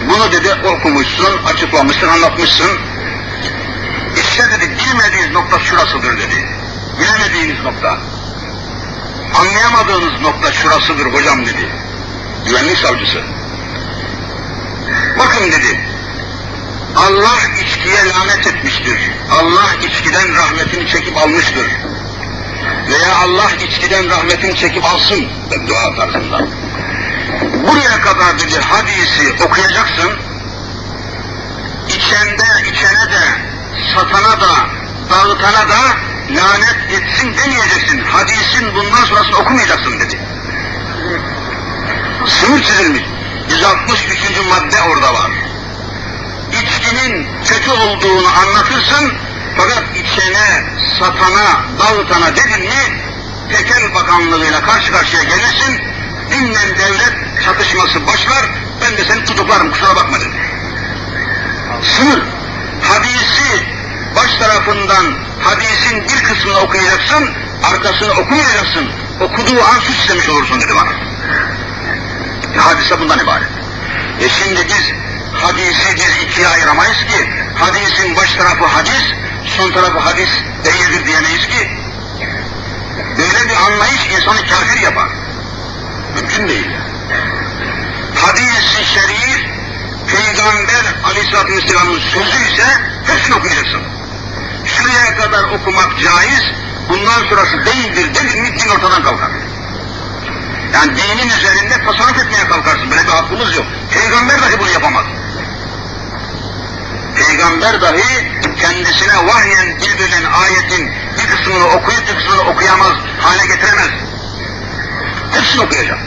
Bunu 0.08 0.32
dedi 0.32 0.54
okumuşsun, 0.64 1.44
açıklamışsın, 1.44 2.08
anlatmışsın. 2.08 2.78
İşte 4.16 4.50
dedi 4.50 4.76
bilmediğiniz 4.78 5.30
nokta 5.30 5.58
şurasıdır 5.58 6.18
dedi. 6.18 6.48
Bilemediğiniz 7.00 7.64
nokta. 7.64 7.98
Anlayamadığınız 9.34 10.20
nokta 10.20 10.52
şurasıdır 10.52 11.06
hocam 11.06 11.46
dedi. 11.46 11.68
Güvenlik 12.46 12.78
savcısı. 12.78 13.22
Bakın 15.18 15.52
dedi. 15.52 15.91
Allah 16.96 17.38
içkiye 17.62 18.08
lanet 18.08 18.46
etmiştir. 18.46 18.98
Allah 19.30 19.86
içkiden 19.86 20.34
rahmetini 20.34 20.88
çekip 20.88 21.16
almıştır. 21.16 21.66
Veya 22.88 23.16
Allah 23.16 23.50
içkiden 23.66 24.10
rahmetini 24.10 24.56
çekip 24.56 24.84
alsın. 24.84 25.26
Dua 25.68 25.94
tarzında. 25.96 26.46
Buraya 27.66 28.00
kadar 28.00 28.38
dedi 28.38 28.60
hadisi 28.60 29.44
okuyacaksın. 29.44 30.12
İçende, 31.88 32.68
içene 32.70 33.10
de, 33.12 33.24
satana 33.94 34.40
da, 34.40 34.66
dağıtana 35.10 35.68
da 35.68 35.80
lanet 36.30 36.76
etsin 36.90 37.34
demeyeceksin. 37.36 38.04
Hadisin 38.04 38.74
bundan 38.74 39.04
sonrasını 39.04 39.36
okumayacaksın 39.36 40.00
dedi. 40.00 40.18
Sınır 42.26 42.62
çizilmiş. 42.62 43.02
163. 43.50 44.46
madde 44.48 44.82
orada 44.82 45.14
var. 45.14 45.41
İçkinin 46.92 47.26
kötü 47.44 47.70
olduğunu 47.70 48.28
anlatırsın, 48.28 49.12
fakat 49.56 49.84
içene, 49.96 50.64
satana, 50.98 51.62
dağıtana 51.78 52.36
dedin 52.36 52.68
mi, 52.68 53.00
Tekel 53.52 53.94
Bakanlığı'yla 53.94 54.60
karşı 54.60 54.92
karşıya 54.92 55.22
gelirsin, 55.22 55.80
dinle 56.30 56.78
devlet 56.78 57.44
çatışması 57.44 58.06
başlar, 58.06 58.46
ben 58.80 58.96
de 58.96 59.04
seni 59.04 59.24
tutuklarım 59.24 59.70
kusura 59.70 59.96
bakma 59.96 60.20
dedi. 60.20 60.36
Sınır. 61.82 62.22
tarafından 64.38 65.18
hadisin 65.40 66.02
bir 66.02 66.24
kısmını 66.24 66.58
okuyacaksın, 66.58 67.30
arkasını 67.72 68.12
okumayacaksın. 68.12 68.88
Okuduğu 69.20 69.62
an 69.62 69.80
suç 69.80 69.96
işlemiş 69.96 70.28
olursun 70.28 70.60
dedi 70.60 70.72
bana. 70.74 70.90
E, 72.54 72.58
hadise 72.58 73.00
bundan 73.00 73.18
ibaret. 73.18 73.48
E 74.20 74.28
şimdi 74.28 74.66
biz 74.68 74.92
hadisi 75.42 75.96
biz 75.96 76.22
ikiye 76.22 76.48
ayıramayız 76.48 76.98
ki, 76.98 77.30
hadisin 77.54 78.16
baş 78.16 78.32
tarafı 78.32 78.64
hadis, 78.64 79.02
son 79.56 79.72
tarafı 79.72 79.98
hadis 79.98 80.28
değildir 80.64 81.06
diyemeyiz 81.06 81.46
ki. 81.46 81.70
Böyle 83.18 83.48
bir 83.48 83.56
anlayış 83.56 84.06
insanı 84.06 84.46
kafir 84.46 84.80
yapar. 84.80 85.08
Mümkün 86.14 86.48
değil. 86.48 86.70
Hadis-i 88.14 88.84
şerif, 88.84 89.46
Peygamber 90.06 90.84
aleyhissalatü 91.04 91.52
vesselamın 91.56 92.00
sözü 92.00 92.52
ise 92.52 92.66
hepsini 93.06 93.34
okuyacaksın. 93.34 93.82
Şuraya 94.64 95.16
kadar 95.16 95.42
okumak 95.44 95.98
caiz, 95.98 96.42
bundan 96.88 97.28
sonrası 97.28 97.66
değildir 97.66 98.14
dedin 98.14 98.42
mi 98.42 98.58
din 98.58 98.68
ortadan 98.68 99.02
kalkar. 99.02 99.30
Yani 100.74 100.96
dinin 100.96 101.28
üzerinde 101.28 101.84
tasarruf 101.84 102.18
etmeye 102.18 102.48
kalkarsın. 102.48 102.90
Böyle 102.90 103.04
bir 103.04 103.10
hakkımız 103.10 103.56
yok. 103.56 103.66
Peygamber 103.90 104.42
dahi 104.42 104.60
bunu 104.60 104.68
yapamaz. 104.68 105.04
Peygamber 107.16 107.80
dahi 107.80 108.28
kendisine 108.56 109.26
vahyen 109.26 109.76
bildirilen 109.80 110.24
ayetin 110.24 110.92
bir 111.18 111.26
kısmını 111.26 111.66
okuyup 111.66 112.08
bir 112.08 112.16
kısmını 112.16 112.42
okuyamaz, 112.42 112.92
hale 113.20 113.46
getiremez. 113.46 113.90
Hepsini 115.32 115.62
okuyacak. 115.62 115.98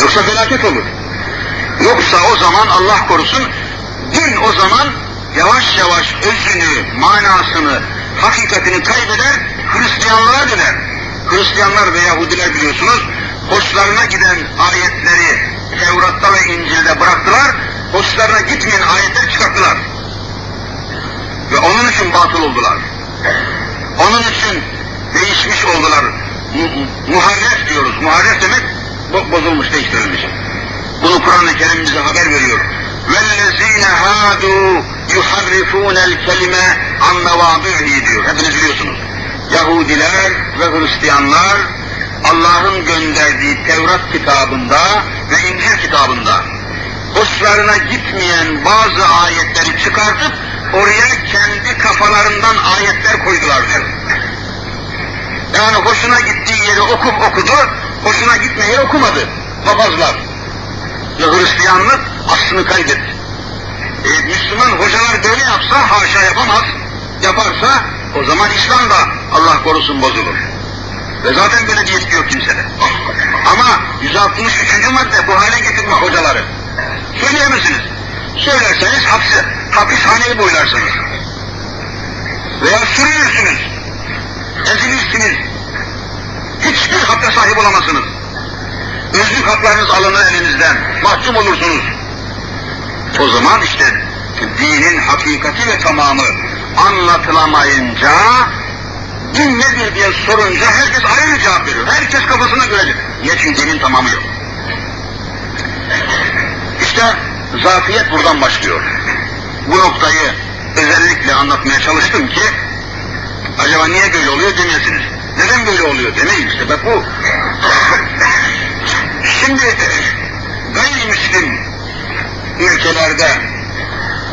Yoksa 0.00 0.22
felaket 0.22 0.64
olur. 0.64 0.84
Yoksa 1.80 2.16
o 2.32 2.36
zaman 2.36 2.66
Allah 2.66 3.06
korusun, 3.08 3.42
din 4.12 4.36
o 4.36 4.52
zaman 4.52 4.92
yavaş 5.36 5.78
yavaş 5.78 6.14
özünü, 6.14 6.98
manasını, 6.98 7.82
hakikatini 8.20 8.82
kaybeder, 8.82 9.40
Hristiyanlığa 9.68 10.48
döner. 10.48 10.74
Hristiyanlar 11.30 11.94
ve 11.94 12.00
Yahudiler 12.00 12.54
biliyorsunuz, 12.54 13.08
hoşlarına 13.50 14.04
giden 14.04 14.38
ayetleri 14.58 15.59
Tevrat'ta 15.79 16.33
ve 16.33 16.53
İncil'de 16.53 16.99
bıraktılar, 16.99 17.55
hoşlarına 17.91 18.39
gitmeyen 18.39 18.81
ayetler 18.81 19.31
çıkarttılar. 19.31 19.77
Ve 21.51 21.57
onun 21.57 21.89
için 21.89 22.13
batıl 22.13 22.41
oldular. 22.41 22.77
Onun 23.99 24.21
için 24.21 24.63
değişmiş 25.13 25.65
oldular. 25.65 26.05
Muharref 27.07 27.69
diyoruz. 27.69 28.01
Muharref 28.01 28.41
demek 28.41 28.63
bo 29.13 29.31
bozulmuş, 29.31 29.71
değiştirilmiş. 29.71 30.21
Bunu 31.03 31.23
Kur'an-ı 31.23 31.55
Kerim 31.57 31.83
bize 31.83 31.99
haber 31.99 32.29
veriyor. 32.29 32.59
وَالَّذ۪ينَ 33.09 33.83
هَادُوا 34.03 34.83
يُحَرِّفُونَ 35.09 35.97
الْكَلِمَ 36.09 36.55
عَنْ 37.05 37.15
مَوَابِعِهِ 37.27 38.07
diyor. 38.07 38.23
Hepiniz 38.27 38.57
biliyorsunuz. 38.57 38.99
Yahudiler 39.53 40.31
ve 40.59 40.79
Hristiyanlar 40.79 41.57
Allah'ın 42.24 42.84
gönderdiği 42.84 43.64
Tevrat 43.66 44.12
kitabında 44.12 44.80
ve 45.30 45.48
İncil 45.48 45.78
kitabında 45.78 46.44
hoşlarına 47.14 47.76
gitmeyen 47.76 48.64
bazı 48.64 49.14
ayetleri 49.24 49.82
çıkartıp 49.84 50.32
oraya 50.72 51.24
kendi 51.32 51.78
kafalarından 51.78 52.56
ayetler 52.76 53.24
koydular 53.24 53.68
diyor. 53.68 53.84
Yani 55.56 55.76
hoşuna 55.76 56.20
gittiği 56.20 56.68
yeri 56.68 56.80
okup 56.80 57.14
okudu, 57.30 57.52
hoşuna 58.04 58.36
gitmeyi 58.36 58.80
okumadı. 58.80 59.28
Papazlar 59.64 60.16
ve 61.20 61.24
Hristiyanlık 61.24 62.00
aslını 62.28 62.64
kaybetti. 62.64 63.14
E, 64.04 64.26
Müslüman 64.26 64.70
hocalar 64.70 65.24
böyle 65.24 65.42
yapsa 65.42 65.90
haşa 65.90 66.22
yapamaz. 66.22 66.64
Yaparsa 67.22 67.84
o 68.20 68.24
zaman 68.24 68.50
İslam 68.50 68.90
da 68.90 68.96
Allah 69.32 69.62
korusun 69.62 70.02
bozulur. 70.02 70.49
Ve 71.24 71.34
zaten 71.34 71.68
böyle 71.68 71.80
bir 71.80 71.92
yetki 71.92 72.14
yok 72.16 72.30
kimsede. 72.30 72.64
Ama 73.52 73.80
163. 74.02 74.90
madde 74.92 75.26
bu 75.26 75.40
hale 75.40 75.60
getirme 75.60 75.92
hocaları. 75.92 76.44
Söyleyemezsiniz. 77.20 77.80
Söylerseniz 78.36 79.04
hapse, 79.04 79.44
hapishaneyi 79.70 80.38
boylarsınız. 80.38 80.92
Veya 82.62 82.78
sürülürsünüz. 82.78 83.60
Ezilirsiniz. 84.66 85.36
Hiçbir 86.60 86.98
hakka 86.98 87.32
sahip 87.32 87.58
olamazsınız. 87.58 88.04
Özlük 89.12 89.46
haklarınız 89.46 89.90
alınır 89.90 90.26
elinizden. 90.32 90.76
Mahkum 91.02 91.36
olursunuz. 91.36 91.84
O 93.20 93.28
zaman 93.28 93.62
işte 93.62 93.84
dinin 94.58 94.98
hakikati 94.98 95.68
ve 95.68 95.78
tamamı 95.78 96.22
anlatılamayınca 96.76 98.10
din 99.34 99.58
nedir 99.58 99.94
diye 99.94 100.12
sorunca 100.26 100.66
herkes 100.66 101.04
ayrı 101.04 101.38
cevap 101.40 101.66
veriyor. 101.66 101.86
Herkes 101.86 102.26
kafasına 102.26 102.66
göre. 102.66 102.94
Niye? 103.22 103.36
Çünkü 103.38 103.62
dinin 103.62 103.78
tamamı 103.78 104.10
yok. 104.10 104.22
İşte 106.82 107.02
zafiyet 107.62 108.10
buradan 108.10 108.40
başlıyor. 108.40 108.82
Bu 109.66 109.78
noktayı 109.78 110.34
özellikle 110.76 111.34
anlatmaya 111.34 111.80
çalıştım 111.80 112.28
ki 112.28 112.42
acaba 113.58 113.86
niye 113.86 114.12
böyle 114.12 114.30
oluyor 114.30 114.56
demeyesiniz. 114.56 115.02
Neden 115.38 115.66
böyle 115.66 115.82
oluyor 115.82 116.16
demeyin 116.16 116.48
işte 116.48 116.68
bak 116.68 116.84
bu. 116.84 117.04
Şimdi 119.24 119.76
gayrimüslim 120.74 121.58
ülkelerde 122.60 123.28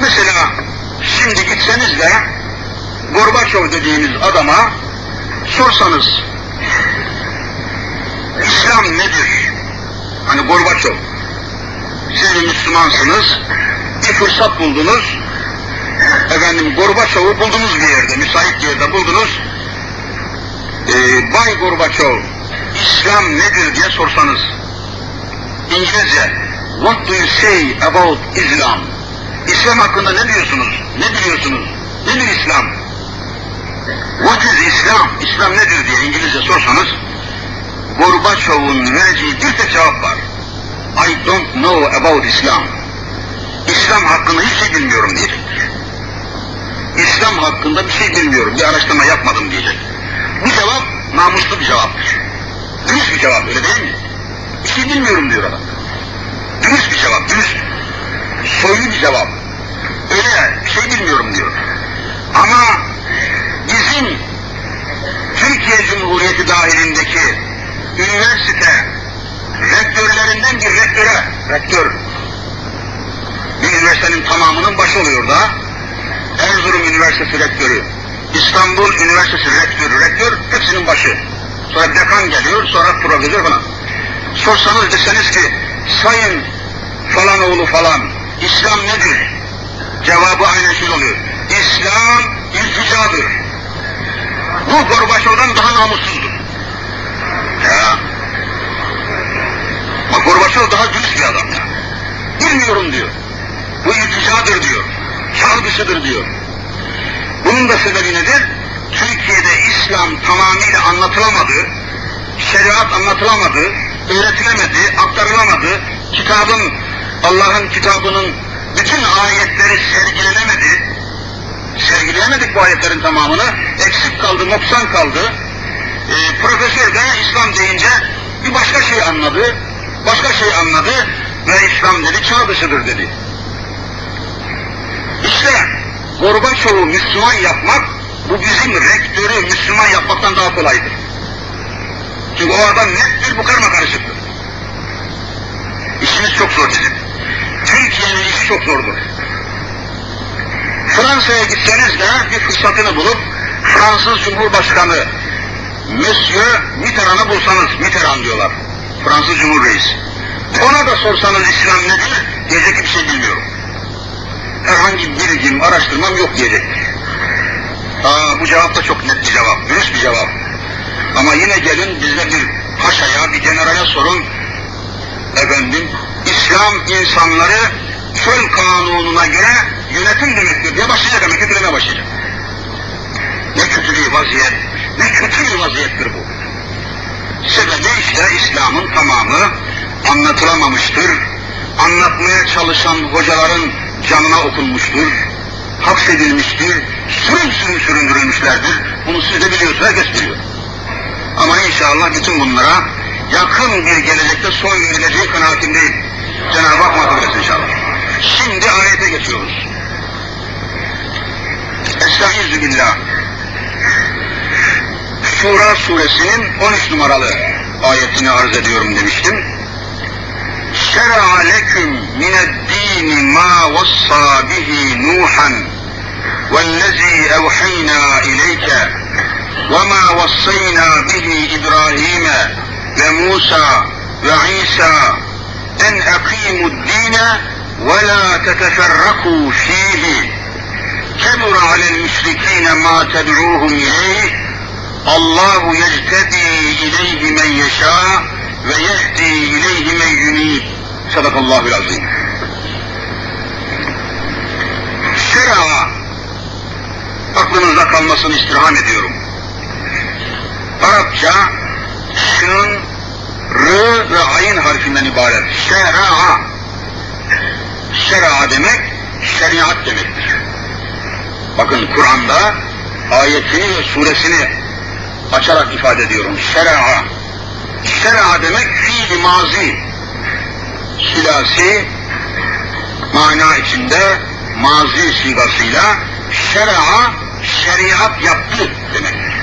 mesela 0.02 0.52
şimdi 1.02 1.46
gitseniz 1.46 2.00
de 2.00 2.10
Gorbaçov 3.14 3.72
dediğiniz 3.72 4.12
adama 4.22 4.72
sorsanız 5.58 6.24
İslam 8.43 8.86
nedir? 8.86 9.52
Hani 10.28 10.41
Gorbaçov 10.41 10.96
siz 12.15 12.43
Müslümansınız 12.43 13.39
bir 14.02 14.13
fırsat 14.13 14.60
buldunuz 14.60 15.17
efendim 16.36 16.76
Gorbaçov'u 16.76 17.39
buldunuz 17.39 17.80
bir 17.82 17.89
yerde 17.89 18.15
müsait 18.15 18.56
bir 18.62 18.67
yerde 18.67 18.91
buldunuz 18.91 19.39
ee, 20.88 21.34
Bay 21.34 21.56
Gorbaçov 21.56 22.20
İslam 22.76 23.26
nedir 23.36 23.76
diye 23.76 23.89
sorsanız 23.89 24.39
İngilizce 25.70 26.34
What 26.84 27.08
do 27.08 27.13
you 27.13 27.28
say 27.28 27.78
about 27.88 28.20
Islam? 28.38 28.80
İslam 29.48 29.80
hakkında 29.80 30.12
ne 30.12 30.34
diyorsunuz? 30.34 30.84
Ne 31.00 31.20
biliyorsunuz? 31.20 31.70
Nedir 32.08 32.28
İslam? 32.39 32.77
What 34.17 34.43
is 34.43 34.67
İslam? 34.67 35.10
İslam 35.21 35.51
nedir 35.51 35.88
diye 35.88 36.08
İngilizce 36.08 36.39
sorsanız 36.41 36.88
Gorbaçov'un 37.97 38.95
vereceği 38.95 39.34
bir 39.36 39.58
tek 39.58 39.71
cevap 39.71 40.03
var. 40.03 40.17
I 41.08 41.25
don't 41.25 41.53
know 41.53 41.97
about 41.97 42.25
Islam. 42.25 42.63
İslam 43.67 44.06
hakkında 44.06 44.41
hiç 44.41 44.53
şey 44.53 44.73
bilmiyorum 44.73 45.10
diyecek. 45.17 45.39
İslam 46.97 47.38
hakkında 47.38 47.88
bir 47.88 47.91
şey 47.91 48.15
bilmiyorum, 48.15 48.56
bir 48.58 48.63
araştırma 48.63 49.06
yapmadım 49.06 49.51
diyecek. 49.51 49.80
Bu 50.45 50.49
cevap 50.49 50.84
namuslu 51.15 51.60
bir 51.60 51.65
cevaptır. 51.65 52.19
Dürüst 52.88 53.13
bir 53.13 53.19
cevap 53.19 53.47
öyle 53.47 53.63
değil 53.63 53.82
mi? 53.82 53.95
Bir 54.63 54.69
şey 54.69 54.84
bilmiyorum 54.89 55.32
diyor 55.32 55.43
adam. 55.43 55.62
Dürüst 56.63 56.91
bir 56.91 56.97
cevap, 56.97 57.30
dürüst. 57.30 57.58
Soylu 58.62 58.86
bir 58.86 58.99
cevap. 58.99 59.27
Öyle 60.12 60.65
bir 60.65 60.69
şey 60.69 60.91
bilmiyorum 60.91 61.36
diyor. 61.36 61.51
Ama 62.36 62.97
bizim 63.98 64.18
Türkiye 65.36 65.78
Cumhuriyeti 65.86 66.48
dahilindeki 66.48 67.20
üniversite 67.98 68.86
rektörlerinden 69.62 70.56
bir 70.56 70.76
rektöre, 70.76 71.24
rektör, 71.50 71.91
bir 73.62 73.80
üniversitenin 73.80 74.24
tamamının 74.24 74.78
başı 74.78 75.00
oluyor 75.00 75.30
da, 75.30 75.38
Erzurum 76.39 76.84
Üniversitesi 76.84 77.39
rektörü, 77.39 77.84
İstanbul 78.34 78.93
Üniversitesi 78.93 79.45
rektörü, 79.62 80.00
rektör 80.00 80.38
hepsinin 80.52 80.88
başı. 80.88 81.18
Sonra 81.74 81.95
dekan 81.95 82.30
geliyor, 82.30 82.66
sonra 82.66 83.00
profesör 83.02 83.43
falan. 83.43 83.62
Sorsanız 84.36 84.91
deseniz 84.91 85.32
ki, 85.32 85.54
sayın 86.04 86.43
falan 87.16 87.41
oğlu 87.41 87.66
falan, 87.66 88.12
İslam 88.41 88.80
nedir? 88.80 89.30
Cevabı 90.06 90.48
aynı 90.48 90.76
şey 90.76 90.89
oluyor. 90.89 91.18
İslam 91.50 92.38
ilticadır. 92.54 93.37
Bu 94.68 94.95
Gorbaçov'dan 94.95 95.55
daha 95.55 95.82
namussuzdur. 95.82 96.32
Ya. 97.63 97.99
Bak 100.13 100.26
Gorbaçov 100.26 100.72
daha 100.72 100.93
dürüst 100.93 101.18
bir 101.18 101.24
adam 101.24 101.47
ya. 101.51 101.68
Bilmiyorum 102.39 102.91
diyor. 102.91 103.09
Bu 103.86 103.89
ilticadır 103.93 104.61
diyor. 104.61 104.84
Çağ 105.39 106.03
diyor. 106.03 106.26
Bunun 107.45 107.70
da 107.70 107.78
sebebi 107.78 108.13
nedir? 108.13 108.47
Türkiye'de 108.91 109.61
İslam 109.70 110.22
tamamıyla 110.22 110.84
anlatılamadı, 110.89 111.53
şeriat 112.51 112.93
anlatılamadı, 112.93 113.59
öğretilemedi, 114.09 114.97
aktarılamadı, 114.97 115.82
kitabın, 116.13 116.74
Allah'ın 117.24 117.70
kitabının 117.70 118.36
bütün 118.78 119.03
ayetleri 119.03 119.80
sergilenemedi, 119.93 120.97
Öğrenemedik 122.28 122.55
bu 122.55 122.61
ayetlerin 122.61 123.01
tamamını. 123.01 123.43
Eksik 123.88 124.21
kaldı, 124.21 124.49
noksan 124.49 124.91
kaldı. 124.91 125.34
Ee, 126.09 126.41
profesör 126.41 126.93
de 126.93 126.99
İslam 127.21 127.53
deyince 127.53 127.88
bir 128.45 128.53
başka 128.53 128.82
şey 128.82 129.03
anladı. 129.03 129.55
Başka 130.05 130.34
şey 130.34 130.53
anladı 130.53 131.07
ve 131.47 131.67
İslam 131.67 132.03
dedi 132.03 132.23
çağ 132.23 132.47
dışıdır 132.47 132.88
dedi. 132.88 133.09
İşte 135.25 135.49
Gorbaçov'u 136.19 136.86
Müslüman 136.86 137.34
yapmak 137.34 137.86
bu 138.30 138.41
bizim 138.41 138.73
rektörü 138.73 139.41
Müslüman 139.45 139.88
yapmaktan 139.88 140.36
daha 140.36 140.55
kolaydır. 140.55 140.91
Çünkü 142.38 142.53
o 142.53 142.73
adam 142.73 142.89
nettir, 142.89 143.38
bu 143.38 143.43
karma 143.43 143.69
karışıktır. 143.69 144.17
İşimiz 146.01 146.36
çok 146.36 146.51
zor 146.51 146.69
bizim. 146.69 146.93
Türkiye'nin 147.65 148.30
işi 148.30 148.47
çok 148.47 148.63
zordur. 148.63 148.97
Fransa'ya 150.88 151.44
gitseniz 151.44 152.00
de 152.00 152.06
bir 152.32 152.40
fırsatını 152.40 152.96
bulup 152.96 153.18
Fransız 153.64 154.22
Cumhurbaşkanı 154.24 155.06
Monsieur 155.90 156.62
Mitterrand'ı 156.78 157.30
bulsanız, 157.30 157.80
Mitterrand 157.80 158.24
diyorlar. 158.24 158.52
Fransız 159.04 159.38
Cumhurreisi. 159.38 159.96
Ona 160.64 160.88
da 160.88 160.96
sorsanız 160.96 161.50
İslam 161.50 161.84
nedir, 161.84 162.26
diyecek 162.50 162.84
bir 162.84 162.88
şey 162.88 163.04
bilmiyorum. 163.08 163.44
Herhangi 164.66 165.12
bir 165.12 165.20
bilgim, 165.20 165.62
araştırmam 165.62 166.18
yok 166.18 166.38
diyecektir. 166.38 166.82
Aa, 168.04 168.40
bu 168.40 168.46
cevap 168.46 168.76
da 168.76 168.82
çok 168.82 169.06
net 169.06 169.22
bir 169.22 169.34
cevap, 169.34 169.70
dürüst 169.70 169.94
bir 169.94 170.00
cevap. 170.00 170.28
Ama 171.18 171.34
yine 171.34 171.60
gelin 171.60 172.02
bize 172.02 172.28
bir 172.28 172.50
paşaya, 172.84 173.34
bir 173.34 173.38
generale 173.38 173.86
sorun. 173.86 174.24
Efendim, 175.38 175.90
İslam 176.26 176.74
insanları 176.88 177.87
çöl 178.18 178.49
kanununa 178.51 179.26
göre 179.26 179.53
yönetim 179.91 180.38
demektir 180.38 180.76
diye 180.76 180.89
başlayacak 180.89 181.24
ama 181.24 181.36
kötüleme 181.36 181.74
başlayacak. 181.74 182.05
Ne 183.55 183.63
kötü 183.63 183.93
bir 183.93 184.11
vaziyet, 184.11 184.53
ne 184.99 185.11
kötü 185.11 185.41
bir 185.43 185.59
vaziyettir 185.59 186.13
bu. 186.13 186.26
Sebebi 187.47 187.88
işte 187.99 188.24
İslam'ın 188.36 188.93
tamamı 188.93 189.51
anlatılamamıştır. 190.11 191.11
Anlatmaya 191.80 192.47
çalışan 192.47 192.95
hocaların 192.95 193.72
canına 194.09 194.39
okunmuştur. 194.39 195.11
Hapsedilmiştir. 195.82 196.84
Sürün 197.09 197.51
sürün 197.51 197.80
süründürülmüşlerdir. 197.80 198.82
Bunu 199.07 199.22
siz 199.22 199.41
de 199.41 199.51
biliyorsunuz, 199.51 199.88
herkes 199.88 200.13
biliyor. 200.13 200.38
Ama 201.38 201.59
inşallah 201.59 202.13
bütün 202.13 202.39
bunlara 202.39 202.84
yakın 203.32 203.86
bir 203.86 203.97
gelecekte 203.97 204.51
son 204.51 204.82
verileceği 204.82 205.28
kanaatindeyim. 205.32 205.95
Cenab-ı 206.53 206.84
Hak 206.84 207.24
etsin 207.24 207.39
inşallah. 207.39 207.97
Şimdi 208.22 208.72
ayete 208.72 209.09
geçiyoruz. 209.09 209.68
Estaizu 212.07 212.61
billah. 212.61 212.97
Şura 215.24 215.76
suresinin 215.76 216.59
13 216.59 216.91
numaralı 216.91 217.30
ayetini 217.84 218.32
arz 218.32 218.57
ediyorum 218.57 218.95
demiştim. 218.95 219.45
Şer'a 220.74 221.39
leküm 221.39 221.93
mineddini 222.18 223.24
ma 223.24 223.74
vassa 223.74 224.49
bihi 224.49 225.03
Nuhan 225.03 225.53
vellezî 226.51 227.26
evhayna 227.26 228.22
ileyke 228.22 228.89
ve 229.70 229.84
ma 229.89 230.18
vassayna 230.18 231.07
bihi 231.07 231.47
İbrahim'e 231.47 232.51
ve 232.99 233.09
Musa 233.11 233.86
ve 234.24 234.61
İsa 234.63 235.15
en 235.86 235.99
akimu 235.99 236.70
dine 236.70 237.57
teteferraku 238.45 239.51
fihi 239.51 240.32
kebura 241.17 241.61
alel 241.61 241.99
müşrikine 242.01 242.73
ma 242.73 243.07
ted'uhum 243.11 243.73
ileyh 243.73 244.47
Allahu 245.05 245.75
yectedi 245.75 246.38
ileyhi 246.84 247.32
men 247.32 247.51
yeşâ 247.51 248.23
ve 248.67 248.82
yehdi 248.82 249.23
ileyhi 249.23 249.97
men 249.97 250.07
yunib. 250.07 250.63
Sadakallahul 251.15 251.71
azim. 251.71 252.03
Şera 255.15 255.89
aklınızda 257.36 257.88
kalmasını 257.88 258.36
istirham 258.36 258.75
ediyorum. 258.75 259.13
Arapça 260.84 261.34
şın, 262.15 262.80
r 263.53 264.09
ve 264.09 264.23
ayın 264.38 264.57
harfinden 264.57 265.05
ibaret. 265.05 265.43
Şera. 265.69 266.57
Şera 268.06 268.52
demek 268.52 268.82
şeriat 269.39 269.86
demektir. 269.86 270.36
Bakın 271.58 271.88
Kur'an'da 271.95 272.54
ayetini 273.12 273.78
ve 273.78 273.84
suresini 273.84 274.50
açarak 275.34 275.74
ifade 275.74 276.04
ediyorum. 276.04 276.38
Şer'a. 276.54 277.04
Şer'a 277.84 278.41
demek 278.43 278.68
fiil 278.76 279.22
mazi. 279.22 279.76
Sülasi 281.14 281.88
mana 283.14 283.58
içinde 283.58 284.18
mazi 284.58 285.14
sigasıyla 285.14 285.84
şer'a 286.32 287.12
şeriat 287.43 288.24
yaptı 288.24 288.72
demektir. 288.93 289.34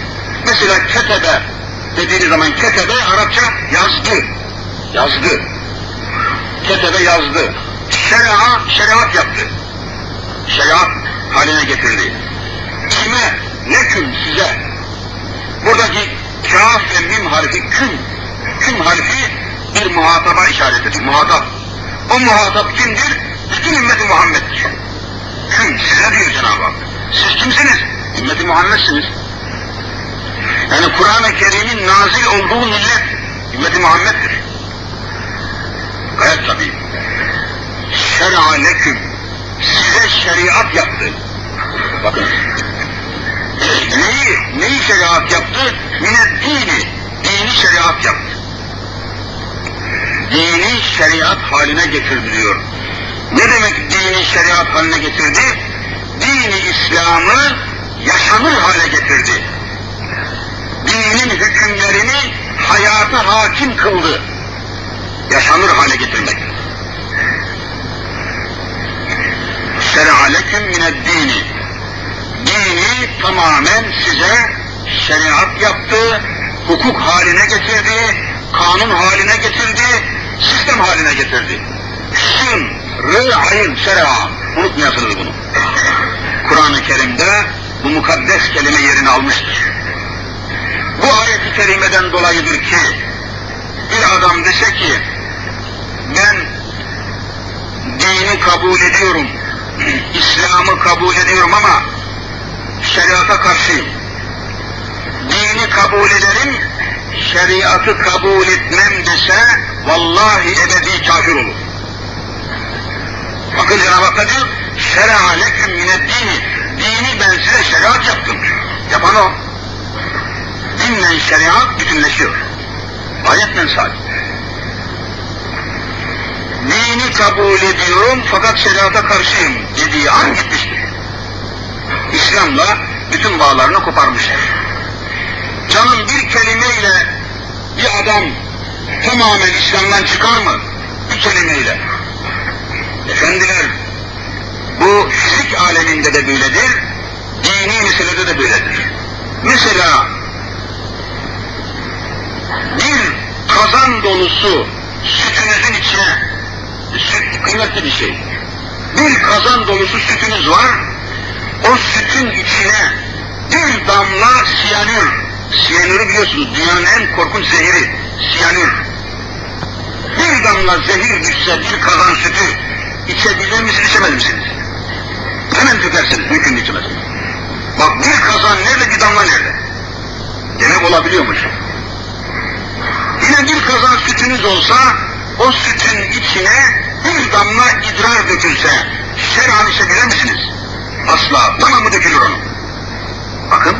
Mesela 0.46 0.86
ketebe 0.86 1.42
dediğiniz 1.96 2.28
zaman 2.28 2.54
ketebe 2.54 2.92
Arapça 3.14 3.42
yazdı. 3.72 4.26
Yazdı. 4.94 5.42
Ketebe 6.68 7.02
yazdı. 7.02 7.54
Şer'a 8.10 8.70
şeriat 8.70 9.14
yaptı. 9.14 9.48
Şeriat 10.48 10.90
haline 11.34 11.64
getirdi. 11.64 12.12
Kime? 12.90 13.38
Leküm 13.70 14.14
size. 14.24 14.60
Buradaki 15.66 16.16
kaf 16.52 16.82
ve 16.94 17.06
mim 17.06 17.26
harfi 17.26 17.70
küm. 17.70 17.90
Küm 18.60 18.80
harfi 18.80 19.32
bir 19.74 19.94
muhataba 19.94 20.46
işaret 20.46 20.86
ediyor. 20.86 21.04
Muhatap. 21.04 21.44
O 22.10 22.20
muhatap 22.20 22.76
kimdir? 22.76 23.18
Bütün 23.52 23.74
ümmeti 23.74 24.04
Muhammed'dir. 24.04 24.66
Küm 25.50 25.78
size 25.78 26.10
diyor 26.10 26.30
Cenab-ı 26.30 26.62
Hak. 26.62 26.72
Siz 27.12 27.36
kimsiniz? 27.36 27.78
Ümmeti 28.20 28.46
Muhammed'siniz. 28.46 29.04
Yani 30.70 30.92
Kur'an-ı 30.98 31.34
Kerim'in 31.34 31.86
nazil 31.86 32.26
olduğu 32.26 32.66
millet 32.66 33.04
ümmeti 33.54 33.78
Muhammed'dir. 33.78 34.32
Gayet 36.18 36.46
tabii. 36.46 36.72
Şer'a 38.24 38.52
leküm. 38.52 38.98
Size 39.60 40.08
şeriat 40.08 40.74
yaptı. 40.74 41.12
Bakın. 42.04 42.24
Neyi, 43.96 44.60
neyi 44.60 44.82
şeriat 44.82 45.32
yaptı? 45.32 45.74
Mine 46.00 46.40
dini. 46.42 46.88
Dini 47.24 47.50
şeriat 47.50 48.04
yaptı. 48.04 48.38
Dini 50.30 50.82
şeriat 50.82 51.38
haline 51.38 51.86
getirdi 51.86 52.32
diyor. 52.32 52.56
Ne 53.32 53.50
demek 53.50 53.90
dini 53.90 54.24
şeriat 54.24 54.74
haline 54.74 54.98
getirdi? 54.98 55.40
Dini 56.20 56.58
İslam'ı 56.58 57.56
yaşanır 58.06 58.52
hale 58.52 58.88
getirdi. 58.88 59.44
Dinin 60.86 61.30
hükümlerini 61.30 62.34
hayata 62.68 63.26
hakim 63.26 63.76
kıldı. 63.76 64.22
Yaşanır 65.30 65.68
hale 65.68 65.96
getirmek. 65.96 66.53
Şer'a 69.94 70.24
leküm 70.24 70.66
mined 70.66 71.06
dini. 71.06 71.64
Tamamen 73.22 73.92
size 74.04 74.50
şeriat 75.06 75.62
yaptı, 75.62 76.20
hukuk 76.68 77.00
haline 77.00 77.46
getirdi, 77.46 78.16
kanun 78.52 78.90
haline 78.90 79.36
getirdi, 79.36 79.82
sistem 80.40 80.80
haline 80.80 81.14
getirdi. 81.14 81.60
Şın, 82.14 82.68
rı, 83.02 83.36
ayın, 83.36 83.74
şer'a. 83.74 84.30
Unutmayasınız 84.56 85.18
bunu. 85.18 85.32
Kur'an-ı 86.48 86.82
Kerim'de 86.82 87.44
bu 87.84 87.88
mukaddes 87.88 88.50
kelime 88.54 88.80
yerini 88.80 89.08
almıştır. 89.08 89.72
Bu 91.02 91.06
ayet-i 91.22 91.56
kerimeden 91.56 92.12
dolayıdır 92.12 92.62
ki 92.62 92.76
bir 93.90 94.18
adam 94.18 94.44
dese 94.44 94.74
ki 94.74 94.92
ben 96.16 96.36
dini 98.00 98.40
kabul 98.40 98.80
ediyorum, 98.80 99.26
İslam'ı 100.14 100.78
kabul 100.80 101.16
ediyorum 101.16 101.54
ama 101.54 101.82
şeriata 102.82 103.40
karşıyım. 103.40 103.86
Dini 105.30 105.70
kabul 105.70 106.10
ederim, 106.10 106.56
şeriatı 107.32 107.98
kabul 107.98 108.46
etmem 108.46 109.06
dese 109.06 109.60
vallahi 109.86 110.48
ebedi 110.48 111.02
kafir 111.08 111.34
olur. 111.34 111.54
Bakın 113.58 113.78
Cenab-ı 113.78 114.04
Hak 114.04 114.30
diyor, 114.30 114.46
şer'a 114.78 115.32
leküm 115.32 115.78
dini. 115.78 116.54
Dini 116.78 117.20
ben 117.20 117.30
size 117.30 117.64
şeriat 117.64 118.06
yaptım. 118.06 118.36
Yapan 118.92 119.16
o. 119.16 119.32
Dinle 120.78 121.20
şeriat 121.20 121.80
bütünleşiyor. 121.80 122.32
Ayetle 123.26 123.68
sabit. 123.68 124.03
Dini 126.68 127.12
kabul 127.12 127.62
ediyorum 127.62 128.22
fakat 128.30 128.58
şeriata 128.58 129.06
karşıyım 129.06 129.54
dediği 129.76 130.10
an 130.10 130.34
gitmiştir. 130.34 130.78
İslam'la 132.12 132.78
bütün 133.12 133.38
bağlarını 133.38 133.82
koparmıştır. 133.82 134.40
Canım 135.68 136.08
bir 136.08 136.28
kelimeyle 136.28 137.06
bir 137.78 138.02
adam 138.02 138.24
tamamen 139.06 139.52
İslam'dan 139.52 140.04
çıkar 140.04 140.42
mı? 140.42 140.60
Bir 141.10 141.20
kelimeyle. 141.20 141.80
Efendiler, 143.10 143.66
bu 144.80 145.10
fizik 145.10 145.60
aleminde 145.60 146.14
de 146.14 146.26
böyledir, 146.26 146.82
dini 147.44 147.82
meselede 147.82 148.26
de 148.26 148.38
böyledir. 148.38 148.86
Mesela 149.44 150.06
bir 152.78 153.12
kazan 153.54 154.02
dolusu 154.02 154.66
sütünüzün 155.04 155.74
içine, 155.74 156.23
kıymetli 157.44 157.84
bir 157.84 157.90
şey, 157.90 158.18
bir 158.96 159.22
kazan 159.22 159.66
dolusu 159.66 159.98
sütünüz 159.98 160.50
var, 160.50 160.70
o 161.72 161.76
sütün 161.76 162.30
içine 162.30 163.04
bir 163.50 163.88
damla 163.88 164.44
siyanür, 164.62 165.12
siyanürü 165.50 166.08
biliyorsunuz 166.08 166.48
dünyanın 166.54 166.84
en 166.84 167.16
korkunç 167.16 167.46
zehiri, 167.46 167.90
siyanür. 168.32 168.72
Bir 170.18 170.44
damla 170.44 170.78
zehir 170.78 171.20
düşse 171.20 171.60
bir 171.60 171.80
kazan 171.80 172.14
sütü 172.14 172.44
içebilir 173.08 173.62
misiniz, 173.62 173.88
içemez 173.88 174.14
misiniz? 174.14 174.44
Hemen 175.58 175.80
tükersiniz, 175.80 176.30
mümkün 176.30 176.56
içemezsiniz. 176.56 177.04
Bak 177.78 177.98
bir 177.98 178.20
kazan 178.20 178.56
nerede, 178.64 178.90
bir 178.90 179.00
damla 179.00 179.22
nerede? 179.22 179.54
Demek 180.60 180.90
olabiliyormuş. 180.90 181.38
Yine 183.22 183.48
bir 183.48 183.64
kazan 183.66 183.96
sütünüz 183.96 184.44
olsa, 184.44 184.74
o 185.38 185.52
sütün 185.52 186.02
içine 186.10 186.83
bir 187.04 187.32
damla 187.32 187.70
idrar 187.70 188.28
dökülse, 188.28 188.70
şerhan 189.16 189.70
içebilir 189.70 190.04
misiniz? 190.04 190.48
Asla, 191.08 191.58
tamamı 191.58 191.92
dökülür 191.92 192.20
onun. 192.20 192.40
Bakın, 193.50 193.76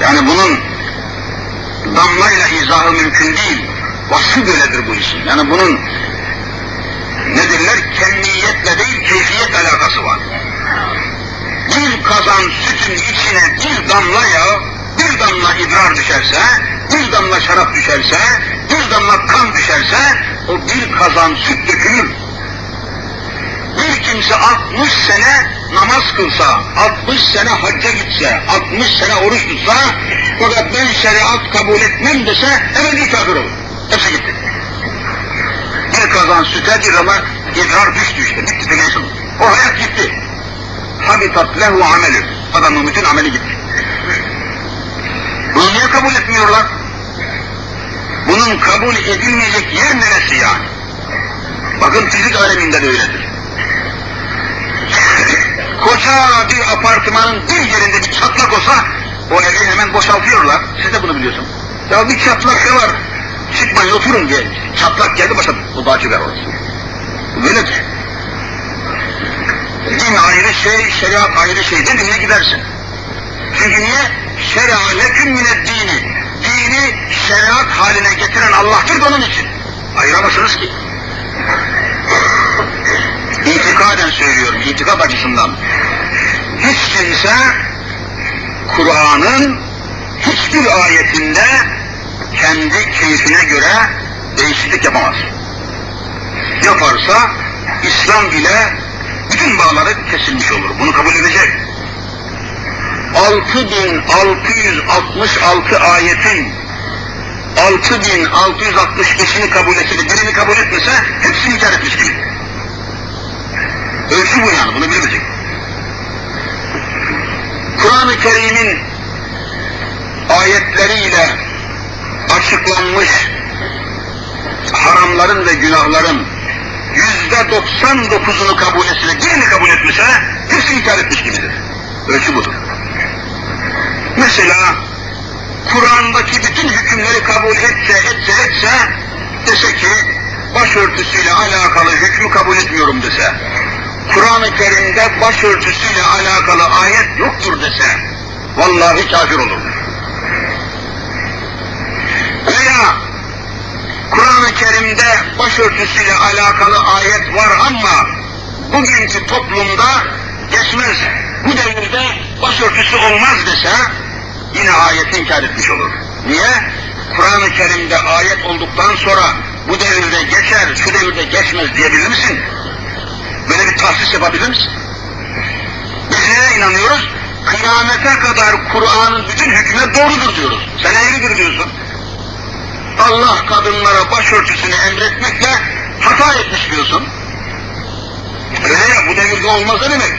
yani 0.00 0.26
bunun 0.26 0.60
damlayla 1.96 2.48
izahı 2.48 2.92
mümkün 2.92 3.36
değil. 3.36 3.66
Vasfı 4.10 4.46
böyledir 4.46 4.86
bu 4.88 4.94
işin. 4.94 5.24
Yani 5.26 5.50
bunun 5.50 5.80
ne 7.28 7.50
derler? 7.50 7.92
Kemmiyetle 7.94 8.78
değil, 8.78 9.08
keyfiyet 9.08 9.54
alakası 9.54 10.04
var. 10.04 10.18
Bir 11.76 12.02
kazan 12.02 12.42
sütün 12.66 12.94
içine 12.94 13.56
bir 13.56 13.88
damla 13.88 14.26
yağ, 14.26 14.60
bir 14.98 15.20
damla 15.20 15.54
idrar 15.54 15.96
düşerse, 15.96 16.40
bir 16.92 17.12
damla 17.12 17.40
şarap 17.40 17.74
düşerse, 17.74 18.18
bir 18.70 18.90
damla 18.90 19.26
kan 19.26 19.52
düşerse, 19.52 19.96
o 20.48 20.56
bir 20.68 20.92
kazan 20.92 21.34
süt 21.34 21.68
dökülür. 21.68 22.10
Bir 23.78 24.02
kimse 24.02 24.34
60 24.34 24.92
sene 24.92 25.58
namaz 25.72 26.12
kılsa, 26.16 26.44
60 26.76 27.22
sene 27.22 27.50
hacca 27.50 27.90
gitse, 27.90 28.40
60 28.48 28.98
sene 28.98 29.14
oruç 29.14 29.48
tutsa, 29.48 29.74
fakat 30.40 30.74
ben 30.74 30.86
şeriat 30.86 31.50
kabul 31.50 31.80
etmem 31.80 32.26
dese, 32.26 32.46
hemen 32.74 32.96
kafir 33.10 33.36
olur. 33.36 33.50
Hepsi 33.90 34.10
gitti. 34.10 34.34
Bir 35.92 36.10
kazan 36.10 36.44
süte 36.44 36.80
bir 36.80 36.94
ama 36.94 37.14
idrar 37.54 37.94
düştü 37.94 38.22
işte, 38.22 38.42
bitti 38.42 38.70
de 38.70 38.76
O 39.40 39.46
hayat 39.46 39.78
gitti. 39.78 40.14
Habitat 41.06 41.60
lehu 41.60 41.84
amelü. 41.84 42.26
Adamın 42.54 42.86
bütün 42.86 43.04
ameli 43.04 43.32
gitti. 43.32 43.58
Bunu 45.54 45.72
niye 45.72 45.86
kabul 45.90 46.14
etmiyorlar? 46.14 46.77
Bunun 48.28 48.58
kabul 48.58 48.96
edilmeyecek 48.96 49.74
yer 49.74 49.96
neresi 49.96 50.34
yani? 50.34 50.66
Bakın 51.80 52.08
fizik 52.08 52.36
aleminde 52.36 52.82
de 52.82 52.86
öyledir. 52.86 53.28
Koca 55.80 56.48
bir 56.50 56.72
apartmanın 56.72 57.48
bir 57.48 57.70
yerinde 57.70 58.02
bir 58.02 58.12
çatlak 58.12 58.52
olsa 58.52 58.84
o 59.30 59.40
evi 59.40 59.70
hemen 59.70 59.94
boşaltıyorlar. 59.94 60.60
Siz 60.82 60.92
de 60.92 61.02
bunu 61.02 61.16
biliyorsunuz. 61.16 61.48
Ya 61.90 62.08
bir 62.08 62.18
çatlak 62.18 62.74
var. 62.74 62.90
Çıkmayın 63.54 63.92
oturun 63.92 64.28
diye. 64.28 64.40
Çatlak 64.76 65.16
geldi 65.16 65.36
başladı. 65.36 65.58
O 65.76 65.86
daha 65.86 65.98
çıkar 65.98 66.20
orası. 66.20 66.42
Böyledir. 67.42 67.82
Din 69.90 70.14
ayrı 70.28 70.54
şey, 70.54 70.90
şeriat 70.90 71.38
ayrı 71.38 71.64
şey. 71.64 71.86
Dediğine 71.86 72.18
gidersin. 72.18 72.60
Çünkü 73.58 73.80
niye? 73.80 74.02
Şer'a 74.54 74.98
leküm 74.98 75.32
mine 75.32 75.66
dini. 75.66 76.18
Dini 76.42 77.12
şeriat 77.26 77.68
haline 77.68 78.14
getiren 78.14 78.52
Allah'tır 78.52 79.00
onun 79.00 79.20
için. 79.20 79.48
Ayıramazsınız 79.98 80.56
ki. 80.56 80.70
İtikaden 83.46 84.10
söylüyorum, 84.10 84.60
itikat 84.60 85.00
açısından. 85.00 85.56
Hiç 86.58 86.96
kimse 86.96 87.34
Kur'an'ın 88.76 89.60
hiçbir 90.20 90.84
ayetinde 90.84 91.46
kendi 92.36 92.90
keyfine 92.90 93.44
göre 93.44 93.72
değişiklik 94.38 94.84
yapamaz. 94.84 95.16
Yaparsa 96.64 97.30
İslam 97.82 98.30
ile 98.30 98.76
bütün 99.32 99.58
bağları 99.58 100.06
kesilmiş 100.10 100.52
olur. 100.52 100.70
Bunu 100.80 100.92
kabul 100.92 101.14
edecek. 101.14 101.67
6666 103.18 105.78
ayetin 105.78 106.54
6665'ini 107.56 109.50
kabul 109.50 109.76
etse 109.76 109.98
de 109.98 110.02
birini 110.02 110.32
kabul 110.32 110.56
etmese 110.56 110.90
hepsini 111.20 111.54
inkar 111.54 111.72
etmiş 111.72 111.96
gibi. 111.96 112.16
Ölçü 114.10 114.42
bu 114.42 114.50
yani, 114.50 114.74
bunu 114.74 114.90
bilecek. 114.90 115.22
Kur'an-ı 117.82 118.16
Kerim'in 118.16 118.78
ayetleriyle 120.40 121.36
açıklanmış 122.36 123.10
haramların 124.72 125.46
ve 125.46 125.54
günahların 125.54 126.26
yüzde 126.94 127.50
doksan 127.50 128.10
dokuzunu 128.10 128.56
kabul 128.56 128.86
etse 128.86 129.08
de 129.08 129.20
birini 129.26 129.44
kabul 129.44 129.68
etmese 129.68 130.04
hepsini 130.48 130.80
inkar 130.80 130.98
etmiş 130.98 131.22
gibidir. 131.22 131.52
Ölçü 132.08 132.34
budur. 132.34 132.67
Mesela 134.18 134.74
Kur'an'daki 135.72 136.42
bütün 136.42 136.68
hükümleri 136.68 137.22
kabul 137.24 137.56
etse, 137.56 137.92
etse, 137.92 138.32
etse, 138.32 138.70
dese 139.46 139.76
ki 139.76 139.88
başörtüsüyle 140.54 141.32
alakalı 141.32 141.90
hükmü 141.90 142.30
kabul 142.30 142.56
etmiyorum 142.56 143.02
dese, 143.02 143.34
Kur'an-ı 144.14 144.54
Kerim'de 144.54 145.20
başörtüsüyle 145.20 146.02
alakalı 146.02 146.64
ayet 146.64 147.18
yoktur 147.18 147.62
dese, 147.62 147.98
vallahi 148.56 149.08
kafir 149.10 149.38
olur. 149.38 149.60
Veya 152.46 152.96
Kur'an-ı 154.10 154.54
Kerim'de 154.54 155.38
başörtüsüyle 155.38 156.14
alakalı 156.14 156.78
ayet 156.78 157.34
var 157.34 157.50
ama 157.66 158.06
bugünkü 158.72 159.26
toplumda 159.26 159.86
geçmez. 160.50 160.96
Bu 161.44 161.56
devirde 161.56 162.02
başörtüsü 162.42 162.96
olmaz 162.96 163.46
dese 163.46 163.70
yine 164.54 164.72
ayeti 164.72 165.20
inkar 165.20 165.42
etmiş 165.42 165.70
olur. 165.70 165.90
Niye? 166.26 166.50
Kur'an-ı 167.16 167.50
Kerim'de 167.50 167.98
ayet 167.98 168.44
olduktan 168.44 168.96
sonra 168.96 169.22
bu 169.68 169.80
devirde 169.80 170.22
geçer, 170.22 170.74
şu 170.76 170.94
devirde 170.94 171.22
geçmez 171.22 171.76
diyebilir 171.76 172.08
misin? 172.08 172.40
Böyle 173.50 173.66
bir 173.66 173.76
tahsis 173.76 174.14
yapabilir 174.14 174.48
misin? 174.48 174.72
Biz 176.10 176.28
neye 176.28 176.56
inanıyoruz? 176.56 177.08
Kıyamete 177.46 178.18
kadar 178.20 178.72
Kur'an'ın 178.72 179.28
bütün 179.28 179.50
hükmü 179.50 179.94
doğrudur 179.94 180.36
diyoruz. 180.36 180.68
Sen 180.82 180.94
eğridir 180.94 181.36
diyorsun. 181.36 181.72
Allah 182.98 183.46
kadınlara 183.46 184.10
başörtüsünü 184.10 184.74
emretmekle 184.74 185.48
hata 186.00 186.34
etmiş 186.34 186.70
diyorsun. 186.70 187.08
Öyle 188.64 188.94
ya 188.94 189.08
bu 189.08 189.16
devirde 189.16 189.46
olmaz 189.46 189.80
demek? 189.90 190.12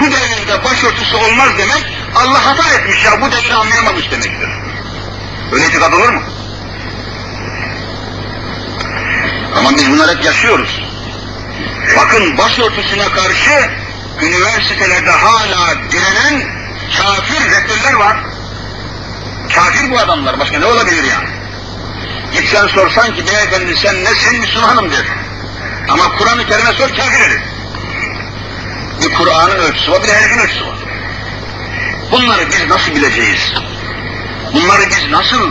Bu 0.00 0.04
devirde 0.04 0.64
başörtüsü 0.64 1.16
olmaz 1.16 1.48
demek 1.58 1.93
Allah 2.14 2.46
hata 2.46 2.74
etmiş 2.74 3.04
ya 3.04 3.20
bu 3.20 3.32
devri 3.32 3.54
anlayamamış 3.54 4.10
demektir. 4.10 4.48
Öyle 5.52 5.66
itikad 5.66 5.92
olur 5.92 6.08
mu? 6.08 6.22
Ama 9.58 9.70
biz 9.76 9.90
bunları 9.90 10.16
hep 10.16 10.24
yaşıyoruz. 10.24 10.82
Bakın 11.96 12.38
başörtüsüne 12.38 13.04
karşı 13.08 13.70
üniversitelerde 14.22 15.10
hala 15.10 15.74
direnen 15.90 16.42
kafir 16.98 17.50
rektörler 17.50 17.92
var. 17.92 18.16
Kafir 19.54 19.90
bu 19.90 19.98
adamlar, 19.98 20.40
başka 20.40 20.58
ne 20.58 20.66
olabilir 20.66 21.04
yani? 21.04 21.28
Gitsen 22.32 22.66
sorsan 22.66 23.14
ki 23.14 23.26
beyefendi 23.26 23.76
sen 23.76 24.04
nesin 24.04 24.40
Müslümanım 24.40 24.90
der. 24.90 25.04
Ama 25.88 26.16
Kur'an-ı 26.18 26.46
Kerim'e 26.46 26.72
sor 26.72 26.88
kafir. 26.88 27.40
Bir 29.02 29.14
Kur'an'ın 29.14 29.58
ölçüsü 29.58 29.92
var, 29.92 30.02
bir 30.02 30.08
herifin 30.08 30.38
ölçüsü 30.38 30.66
var. 30.66 30.83
Bunları 32.14 32.48
biz 32.50 32.68
nasıl 32.68 32.94
bileceğiz? 32.94 33.54
Bunları 34.52 34.82
biz 34.90 35.10
nasıl 35.10 35.50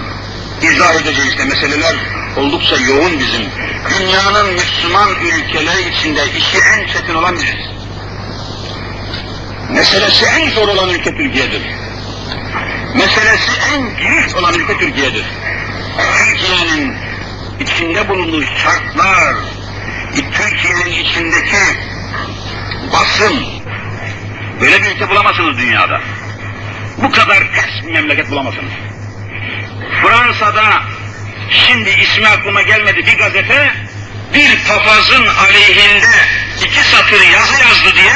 izah 0.61 0.95
edeceğiz 0.95 1.37
de 1.37 1.45
meseleler 1.45 1.95
oldukça 2.37 2.75
yoğun 2.77 3.19
bizim. 3.19 3.41
Dünyanın 3.89 4.53
Müslüman 4.53 5.09
ülkeleri 5.09 5.89
içinde 5.89 6.21
işi 6.37 6.57
en 6.57 6.87
çetin 6.87 7.15
olan 7.15 7.35
biziz. 7.35 7.55
Meselesi 9.69 10.25
en 10.25 10.49
zor 10.49 10.67
olan 10.67 10.89
ülke 10.89 11.17
Türkiye'dir. 11.17 11.61
Meselesi 12.95 13.51
en 13.73 13.97
girift 13.97 14.35
olan 14.35 14.53
ülke 14.53 14.77
Türkiye'dir. 14.77 15.25
Türkiye'nin 16.17 16.95
içinde 17.59 18.09
bulunduğu 18.09 18.43
şartlar, 18.43 19.35
Türkiye'nin 20.13 21.03
içindeki 21.03 21.57
basın, 22.93 23.43
böyle 24.61 24.83
bir 24.83 24.91
ülke 24.95 25.09
bulamazsınız 25.09 25.57
dünyada. 25.57 26.01
Bu 26.97 27.11
kadar 27.11 27.43
memleket 27.91 28.31
bulamazsınız. 28.31 28.71
Fransa'da 30.01 30.83
şimdi 31.49 31.89
ismi 31.89 32.27
aklıma 32.27 32.61
gelmedi 32.61 32.97
bir 32.97 33.17
gazete 33.17 33.73
bir 34.33 34.59
papazın 34.67 35.27
aleyhinde 35.27 36.05
iki 36.65 36.79
satır 36.83 37.21
yazı 37.21 37.53
yazdı 37.61 37.95
diye 37.95 38.13